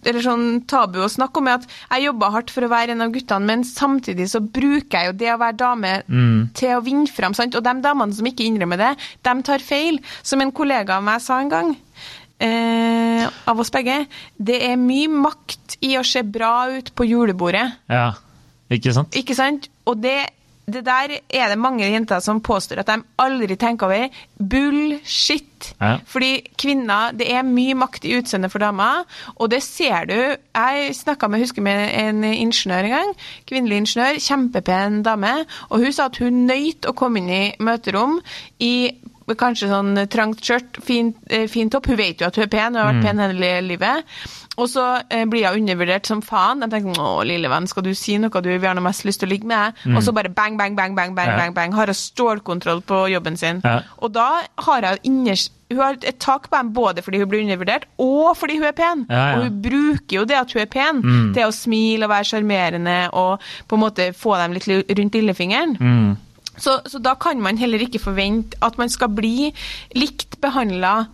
eller 0.06 0.26
sånn 0.26 0.48
tabu 0.70 1.02
å 1.04 1.10
snakke 1.12 1.42
om, 1.42 1.50
er 1.52 1.60
at 1.62 1.68
jeg 1.70 2.08
jobber 2.08 2.34
hardt 2.34 2.54
for 2.54 2.66
å 2.66 2.72
være 2.72 2.96
en 2.96 3.06
av 3.06 3.14
guttene, 3.14 3.46
men 3.50 3.66
samtidig 3.68 4.30
så 4.32 4.42
bruker 4.44 4.98
jeg 4.98 5.12
jo 5.12 5.18
det 5.22 5.32
å 5.34 5.40
være 5.42 5.60
dame 5.60 5.94
til 6.58 6.76
å 6.78 6.82
vinne 6.86 7.08
fram. 7.12 7.36
Sant? 7.38 7.56
Og 7.60 7.64
de 7.66 7.76
damene 7.84 8.16
som 8.18 8.28
ikke 8.30 8.48
innrømmer 8.48 8.82
det, 8.82 8.92
de 9.24 9.36
tar 9.44 9.64
feil. 9.64 10.00
Som 10.24 10.42
en 10.42 10.52
kollega 10.56 10.98
av 10.98 11.06
meg 11.06 11.22
sa 11.22 11.40
en 11.42 11.52
gang, 11.52 11.76
eh, 12.40 13.28
av 13.48 13.60
oss 13.60 13.72
begge, 13.74 14.06
det 14.38 14.60
er 14.66 14.78
mye 14.78 15.10
makt 15.10 15.78
i 15.82 15.96
å 16.00 16.06
se 16.06 16.24
bra 16.24 16.70
ut 16.74 16.94
på 16.96 17.08
julebordet. 17.08 17.68
Ja, 17.92 18.14
ikke 18.74 18.94
sant? 18.96 19.16
Ikke 19.16 19.36
sant? 19.38 19.70
Og 19.86 20.02
det, 20.02 20.18
det 20.66 20.86
der 20.86 21.18
er 21.20 21.50
det 21.52 21.60
mange 21.60 21.88
jenter 21.92 22.22
som 22.24 22.42
påstår 22.44 22.80
at 22.82 22.88
de 22.88 23.04
aldri 23.20 23.58
tenker 23.60 23.88
over. 23.88 24.22
Bullshit! 24.40 25.50
Ja. 25.80 25.98
Fordi 26.08 26.42
kvinner 26.60 27.12
Det 27.16 27.30
er 27.32 27.44
mye 27.48 27.76
makt 27.76 28.06
i 28.06 28.18
utseendet 28.18 28.52
for 28.52 28.60
damer, 28.60 29.04
og 29.36 29.52
det 29.52 29.62
ser 29.64 30.06
du. 30.10 30.18
Jeg 30.56 30.96
snakka 30.96 31.28
med, 31.28 31.40
husker 31.40 31.62
med 31.62 31.90
en 32.00 32.24
ingeniør 32.24 32.84
en 32.84 32.96
gang. 32.98 33.14
Kvinnelig 33.48 33.78
ingeniør. 33.78 34.20
Kjempepen 34.20 35.04
dame. 35.04 35.46
Og 35.70 35.80
hun 35.80 35.94
sa 35.94 36.10
at 36.12 36.20
hun 36.20 36.46
nøyt 36.48 36.88
å 36.88 36.96
komme 36.96 37.20
inn 37.20 37.32
i 37.32 37.44
møterom 37.60 38.20
i 38.60 38.76
Kanskje 39.24 39.70
sånn 39.72 39.96
trangt 40.12 40.44
skjørt, 40.44 40.82
fin, 40.84 41.14
eh, 41.32 41.48
fin 41.48 41.70
topp. 41.72 41.88
Hun 41.88 41.96
vet 41.96 42.20
jo 42.20 42.28
at 42.28 42.36
hun 42.36 42.44
er 42.44 42.50
pen, 42.52 42.76
hun 42.76 42.82
har 42.82 42.90
vært 42.92 43.06
pen 43.06 43.20
hele 43.24 43.62
livet. 43.64 44.04
Og 44.58 44.68
så 44.70 45.02
eh, 45.10 45.24
blir 45.26 45.48
hun 45.50 45.64
undervurdert 45.64 46.06
som 46.06 46.22
faen. 46.22 46.62
Jeg 46.62 46.70
tenker 46.70 47.00
'Å, 47.02 47.26
lille 47.26 47.50
venn, 47.50 47.66
skal 47.68 47.84
du 47.84 47.94
si 47.98 48.18
noe? 48.18 48.30
Du 48.30 48.50
vil 48.50 48.62
gjerne 48.62 48.84
mest 48.86 49.06
lyst 49.06 49.20
til 49.20 49.30
å 49.30 49.32
ligge 49.34 49.48
med 49.50 49.74
Mm. 49.86 49.98
Og 49.98 50.04
så 50.04 50.14
bare 50.14 50.30
bang, 50.30 50.58
bang, 50.58 50.76
bang, 50.76 50.96
bang, 50.96 51.16
bang, 51.16 51.28
Ja. 51.28 51.38
bang, 51.38 51.54
bang. 51.54 51.74
Har 51.74 51.86
hun 51.88 51.96
stålkontroll 51.96 52.82
på 52.82 53.10
jobben 53.12 53.38
sin. 53.38 53.62
Ja. 53.64 53.82
Og 54.02 54.14
da 54.14 54.44
har 54.58 54.82
hun 54.82 54.98
innerst 55.04 55.52
hun 55.72 55.80
har 55.82 55.94
et 56.04 56.20
tak 56.20 56.50
på 56.52 56.58
dem 56.58 56.74
både 56.74 57.02
fordi 57.02 57.18
hun 57.20 57.30
blir 57.30 57.42
undervurdert, 57.42 57.86
og 57.98 58.38
fordi 58.38 58.58
hun 58.58 58.68
er 58.68 58.72
pen. 58.78 59.06
Ja, 59.10 59.16
ja. 59.16 59.36
Og 59.38 59.44
hun 59.44 59.62
bruker 59.62 60.16
jo 60.20 60.26
det 60.26 60.36
at 60.38 60.52
hun 60.54 60.62
er 60.62 60.66
pen, 60.66 61.02
til 61.34 61.44
å 61.48 61.52
smile 61.52 62.04
og 62.06 62.12
være 62.12 62.30
sjarmerende 62.30 63.10
og 63.14 63.40
på 63.68 63.74
en 63.76 63.82
måte 63.82 64.14
få 64.14 64.38
dem 64.38 64.54
litt 64.54 64.68
rundt 64.68 65.14
lillefingeren. 65.18 65.78
Mm. 65.80 66.18
Så, 66.58 66.80
så 66.86 67.02
da 67.02 67.16
kan 67.16 67.42
man 67.42 67.58
heller 67.58 67.80
ikke 67.80 68.00
forvente 68.00 68.54
at 68.62 68.78
man 68.78 68.90
skal 68.90 69.10
bli 69.10 69.52
likt 69.96 70.40
behandla, 70.42 71.08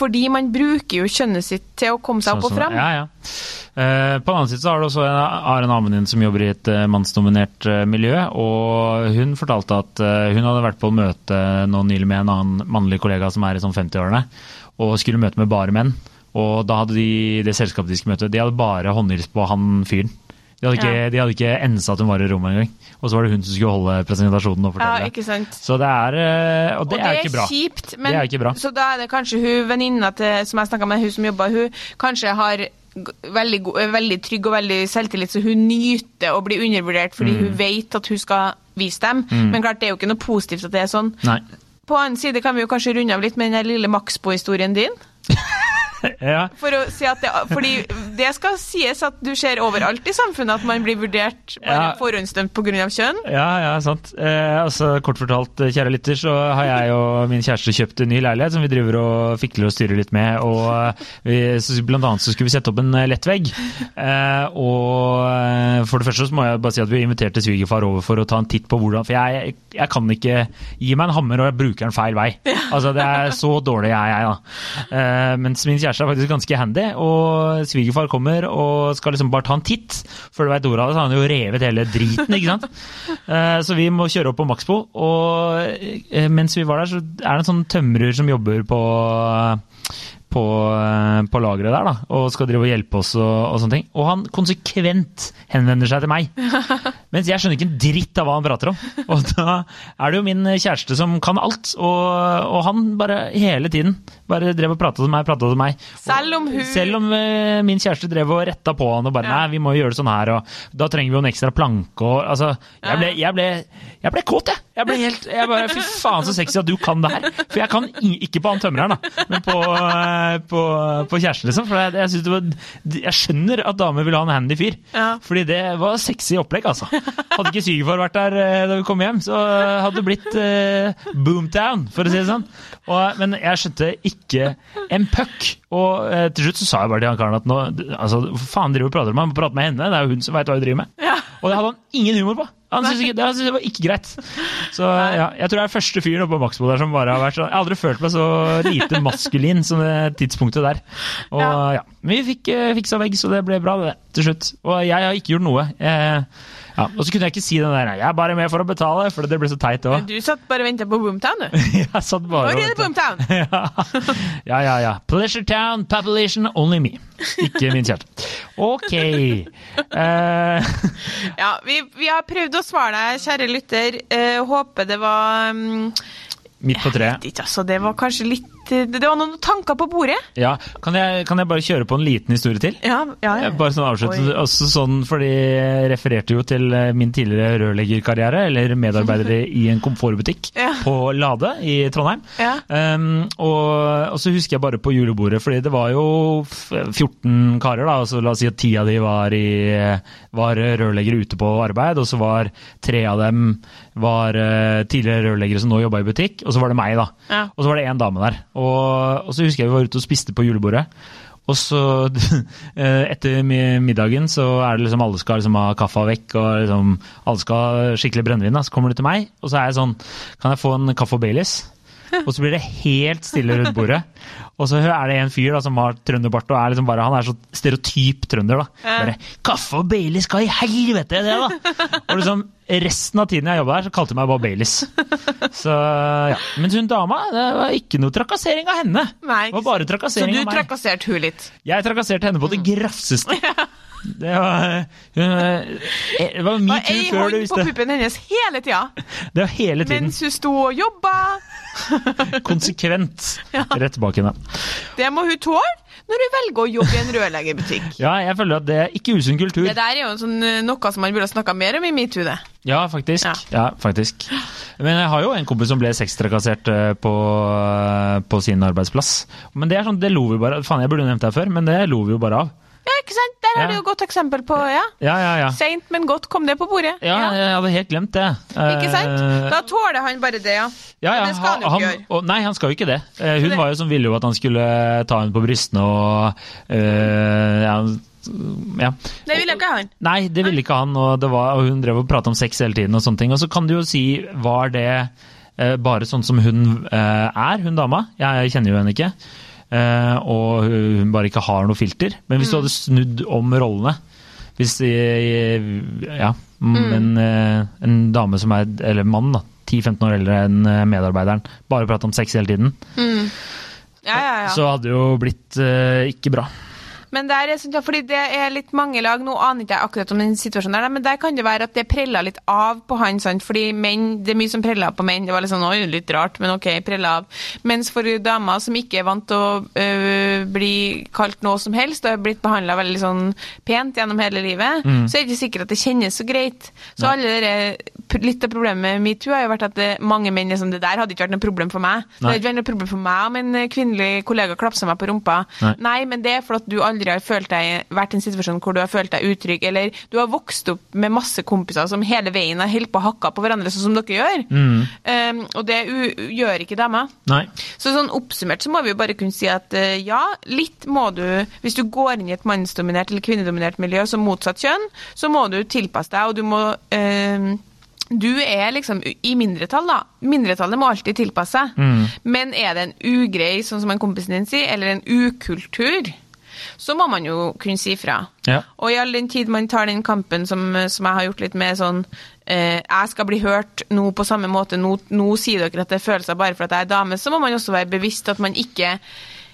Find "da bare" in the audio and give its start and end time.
228.60-229.14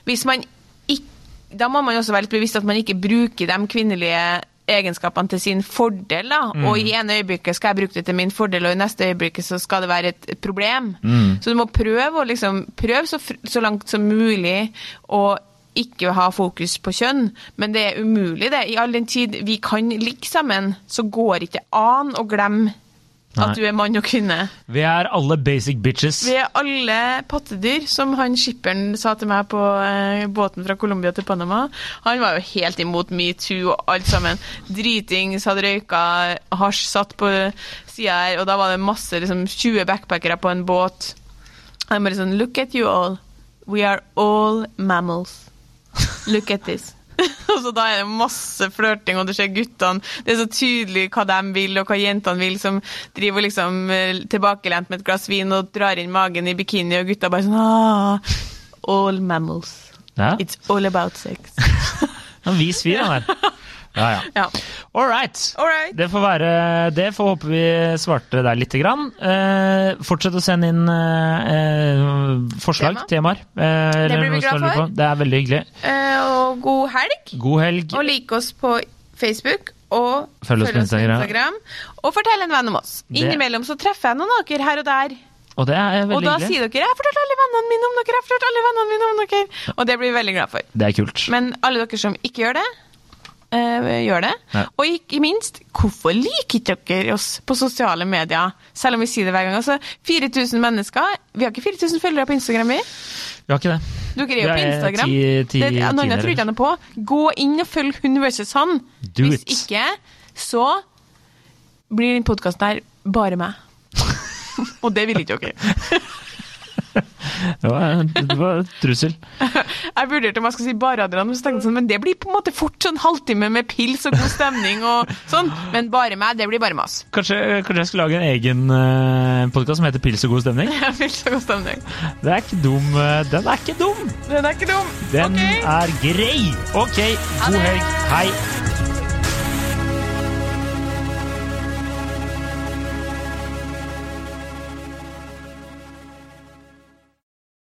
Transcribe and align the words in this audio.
Hvis 0.06 0.26
man 0.28 0.44
ikke 0.88 1.56
Da 1.58 1.68
må 1.72 1.82
man 1.82 1.96
også 1.96 2.14
være 2.14 2.26
litt 2.26 2.36
bevisst 2.36 2.58
at 2.60 2.66
man 2.66 2.78
ikke 2.80 2.98
bruker 2.98 3.50
de 3.50 3.58
kvinnelige 3.70 4.26
egenskapene 4.66 5.28
til 5.30 5.40
sin 5.40 5.62
fordel. 5.62 6.28
da, 6.28 6.40
Og 6.66 6.78
i 6.78 6.92
ene 6.92 7.20
øyeblikket 7.20 7.56
skal 7.56 7.68
jeg 7.68 7.76
bruke 7.76 7.94
det 7.94 8.04
til 8.06 8.14
min 8.18 8.30
fordel, 8.34 8.66
og 8.66 8.72
i 8.72 8.78
neste 8.80 9.06
øyeblikket 9.06 9.44
så 9.44 9.58
skal 9.62 9.82
det 9.84 9.88
være 9.88 10.08
et 10.08 10.38
problem. 10.42 10.96
Så 11.40 11.50
du 11.50 11.56
må 11.56 11.68
prøve 11.70 12.20
å 12.20 12.24
liksom, 12.26 12.64
prøve 12.76 13.06
så, 13.06 13.20
så 13.44 13.60
langt 13.62 13.88
som 13.88 14.00
mulig 14.02 14.72
å 15.08 15.36
ikke 15.76 16.14
ha 16.16 16.30
fokus 16.34 16.78
på 16.82 16.94
kjønn, 16.96 17.30
men 17.60 17.76
det 17.76 17.84
er 17.90 18.00
umulig 18.02 18.50
det. 18.52 18.64
I 18.72 18.78
all 18.80 18.94
den 18.96 19.06
tid 19.06 19.38
vi 19.46 19.60
kan 19.62 19.92
ligge 19.92 20.28
sammen, 20.28 20.74
så 20.88 21.06
går 21.06 21.46
ikke 21.48 21.64
an 21.76 22.14
å 22.16 22.26
glemme 22.28 22.74
Nei. 23.36 23.44
at 23.44 23.58
du 23.58 23.64
er 23.68 23.74
mann 23.76 23.96
og 23.98 24.04
kvinne. 24.06 24.46
Vi 24.72 24.80
er 24.86 25.10
alle 25.12 25.36
basic 25.36 25.80
bitches. 25.84 26.22
Vi 26.24 26.36
er 26.40 26.48
alle 26.56 26.98
pattedyr, 27.28 27.84
som 27.90 28.14
han 28.16 28.36
skipperen 28.40 28.94
sa 28.96 29.12
til 29.18 29.28
meg 29.28 29.50
på 29.52 29.60
eh, 29.60 30.24
båten 30.32 30.64
fra 30.64 30.78
Colombia 30.80 31.12
til 31.12 31.26
Panama. 31.28 31.66
Han 32.06 32.22
var 32.22 32.38
jo 32.38 32.46
helt 32.54 32.80
imot 32.80 33.12
metoo 33.12 33.74
og 33.74 33.92
alt 33.92 34.08
sammen. 34.08 34.40
Dritings, 34.72 35.44
hadde 35.44 35.66
røyka 35.66 36.00
hasj, 36.62 36.86
satt 36.88 37.12
på 37.20 37.28
sida 37.92 38.16
her, 38.24 38.40
og 38.40 38.48
da 38.48 38.56
var 38.60 38.72
det 38.72 38.80
masse, 38.80 39.20
liksom 39.20 39.44
20 39.44 39.84
backpackere 39.88 40.40
på 40.40 40.52
en 40.52 40.64
båt. 40.68 41.12
Han 41.90 42.08
bare 42.08 42.18
sånn 42.18 42.38
Look 42.40 42.58
at 42.58 42.74
you 42.74 42.88
all. 42.88 43.20
We 43.66 43.84
are 43.84 44.00
all 44.16 44.64
mammals. 44.78 45.42
Look 46.32 46.50
at 46.50 46.66
this. 46.66 46.92
og 47.52 47.62
så 47.64 47.72
da 47.72 47.87
er 47.88 48.02
det 48.02 48.11
masse 48.12 48.68
flørting, 48.74 49.16
og 49.16 49.28
du 49.28 49.32
ser 49.32 49.48
guttene 49.48 50.02
Det 50.24 50.35
er 50.35 50.40
så 50.42 50.48
tydelig 50.52 51.06
hva 51.14 51.24
de 51.28 51.38
vil, 51.56 51.78
og 51.80 51.88
hva 51.88 51.96
jentene 51.96 52.42
vil, 52.42 52.59
som 52.61 52.82
driver 53.16 53.46
liksom 53.46 53.78
eh, 53.94 54.22
tilbakelent 54.28 54.92
med 54.92 55.00
et 55.00 55.06
glass 55.06 55.28
vin 55.32 55.54
og 55.56 55.70
drar 55.74 56.00
inn 56.02 56.12
magen 56.12 56.50
i 56.50 56.56
bikini, 56.59 56.98
og 57.00 57.09
gutta 57.09 57.32
bare 57.32 57.46
sånn 57.46 57.56
ah, 57.61 58.37
All 58.87 59.20
mammals. 59.24 59.72
Ja, 60.16 60.37
It's 60.40 60.61
all 60.72 60.87
about 60.87 61.16
sex. 61.18 61.56
en 62.46 62.59
vis 62.61 62.85
vi 62.87 62.94
han 62.96 63.16
der. 63.16 63.55
Ja, 63.96 64.09
ja. 64.12 64.20
ja. 64.37 64.44
All 64.94 65.09
right. 65.09 65.40
All 65.59 65.66
right. 65.70 65.94
Det 65.96 66.09
får 66.12 66.20
være 66.24 66.50
det. 66.96 67.06
Får 67.16 67.30
håpe 67.32 67.48
vi 67.50 67.62
svarte 68.00 68.42
deg 68.44 68.59
lite 68.61 68.80
grann. 68.82 69.06
Eh, 69.20 69.96
fortsett 70.04 70.37
å 70.37 70.42
sende 70.44 70.68
inn 70.72 70.82
eh, 70.88 72.02
forslag, 72.62 72.98
Tema. 73.00 73.06
temaer. 73.11 73.40
Eh, 73.56 74.02
eller 74.04 74.20
blir 74.20 74.35
vi 74.37 74.42
glad 74.44 74.66
for. 74.66 74.92
Det 74.96 75.06
er 75.09 75.20
veldig 75.22 75.40
hyggelig. 75.42 75.62
Eh, 75.82 76.18
og 76.26 76.61
god 76.64 76.90
helg. 76.96 77.32
God 77.46 77.62
helg. 77.64 77.96
Og 77.96 78.04
like 78.06 78.37
oss 78.38 78.52
på 78.52 78.76
Facebook. 79.16 79.72
Og 79.96 80.28
Følg 80.44 80.66
oss 80.66 80.74
på 80.74 80.82
Instagram. 80.82 81.56
Og 82.02 82.12
fortell 82.16 82.42
en 82.46 82.52
venn 82.52 82.72
om 82.72 82.80
oss. 82.80 82.98
Innimellom 83.14 83.64
så 83.66 83.78
treffer 83.78 84.12
jeg 84.12 84.20
noen 84.20 84.32
av 84.40 84.44
dere 84.48 84.66
her 84.66 84.82
og 84.82 84.88
der. 84.88 85.16
Og 85.56 85.64
det 85.70 85.76
er 85.78 86.02
Og 86.12 86.20
da 86.20 86.35
hyggelig. 86.37 86.48
sier 86.50 86.68
dere 86.68 86.82
'jeg 86.82 86.88
har 86.90 86.96
fortalt 86.98 87.18
alle 87.22 87.37
vennene 87.40 87.68
mine 87.72 87.87
om 87.88 87.94
dere', 87.96 88.12
jeg 88.12 88.18
har 88.20 88.26
fortalt 88.28 88.46
alle 88.48 88.64
vennene 88.66 88.90
mine 88.92 89.06
om 89.09 89.20
dere. 89.22 89.72
Og 89.78 89.87
det 89.87 89.94
blir 89.98 90.11
vi 90.12 90.16
veldig 90.18 90.35
glad 90.37 90.50
for. 90.50 90.61
Det 90.76 90.87
er 90.87 90.92
kult. 90.92 91.28
Men 91.30 91.54
alle 91.62 91.87
dere 91.87 91.98
som 91.98 92.14
ikke 92.22 92.42
gjør 92.44 92.54
det, 92.61 92.66
gjør 93.52 94.20
det. 94.26 94.32
Ja. 94.54 94.64
Og 94.76 94.87
ikke 94.90 95.20
minst, 95.22 95.61
hvorfor 95.76 96.12
liker 96.16 96.59
ikke 96.61 96.76
dere 96.88 97.12
oss 97.14 97.40
på 97.46 97.54
sosiale 97.56 98.04
medier? 98.09 98.50
Selv 98.74 98.94
om 98.98 99.04
vi 99.04 99.06
sier 99.11 99.24
det 99.28 99.32
hver 99.37 99.46
gang. 99.48 99.54
Altså, 99.61 99.78
4000 100.06 100.61
mennesker. 100.61 101.14
Vi 101.35 101.44
har 101.46 101.52
ikke 101.54 101.62
4000 101.68 102.00
følgere 102.02 102.26
på 102.26 102.32
Instagram, 102.37 102.68
vi. 102.74 102.80
Vi 103.46 103.52
har 103.54 103.61
ikke 103.61 103.76
det. 103.76 103.80
Dere 104.16 104.38
er 104.40 104.42
jo 104.42 104.52
på 104.52 104.66
Instagram. 104.66 105.09
ti- 105.11 105.44
ti- 105.52 105.61
det, 105.62 105.82
er 105.82 105.92
noen 105.94 106.11
jeg 106.11 106.20
tror 106.22 106.30
ikke 106.35 106.44
han 106.46 106.54
er 106.54 106.59
på. 106.59 106.72
Gå 107.14 107.22
inn 107.37 107.61
og 107.61 107.66
følg 107.68 107.98
Hun 108.02 108.20
versus 108.22 108.52
han. 108.56 108.80
Do 109.16 109.28
Hvis 109.28 109.42
it. 109.42 109.48
ikke, 109.61 109.85
så 110.35 110.66
blir 111.94 112.14
den 112.16 112.24
podkasten 112.24 112.66
her 112.66 112.80
bare 113.04 113.37
meg. 113.37 113.52
og 114.82 114.94
det 114.96 115.06
vil 115.06 115.20
ikke 115.22 115.37
dere. 115.38 116.00
Det 117.62 117.68
var, 117.70 118.02
det 118.06 118.37
var 118.38 118.62
trussel. 118.80 119.14
Jeg 119.96 120.11
vurderte 120.11 120.40
om 120.40 120.46
jeg 120.48 120.54
skulle 120.56 120.70
si 120.70 120.76
bare 120.78 121.06
men 121.16 121.37
så 121.37 121.46
tenkte 121.46 121.61
jeg 121.61 121.66
sånn, 121.66 121.76
men 121.78 121.88
det 121.88 121.98
blir 122.02 122.16
på 122.20 122.28
en 122.30 122.37
måte 122.37 122.52
fort 122.54 122.76
sånn 122.82 122.98
halvtime 123.00 123.48
med 123.52 123.68
pils 123.70 124.04
og 124.09 124.16
god 124.16 124.32
stemning 124.32 124.85
og 124.87 125.12
sånn. 125.30 125.50
Men 125.72 125.90
bare 125.92 126.18
meg, 126.20 126.37
det 126.40 126.48
blir 126.50 126.61
bare 126.62 126.76
mas. 126.76 126.98
Kanskje, 127.16 127.38
kanskje 127.66 127.82
jeg 127.82 127.90
skal 127.92 128.02
lage 128.04 128.20
en 128.20 128.26
egen 128.28 128.64
uh, 128.72 129.48
podkast 129.54 129.80
som 129.80 129.88
heter 129.88 130.02
Pils 130.04 130.24
og 130.28 130.37
god 130.37 130.46
stemning? 130.46 130.72
pils 131.00 131.20
og 131.26 131.37
god 131.37 131.44
stemning. 131.48 131.85
Det 132.22 132.32
er 132.37 132.44
ikke 132.44 132.61
dum. 132.64 132.88
eh, 133.02 133.20
Den 133.32 133.50
er 133.52 133.61
ikke 133.62 133.78
dum! 133.80 134.06
Den 134.30 134.44
er 134.44 134.56
ikke 134.59 134.70
dum. 134.72 134.94
Den 135.12 135.40
okay. 135.40 135.61
er 135.76 135.98
grei! 136.04 136.40
Ok, 136.85 137.02
god 137.48 137.62
helg. 137.68 137.92
Hei. 138.12 138.74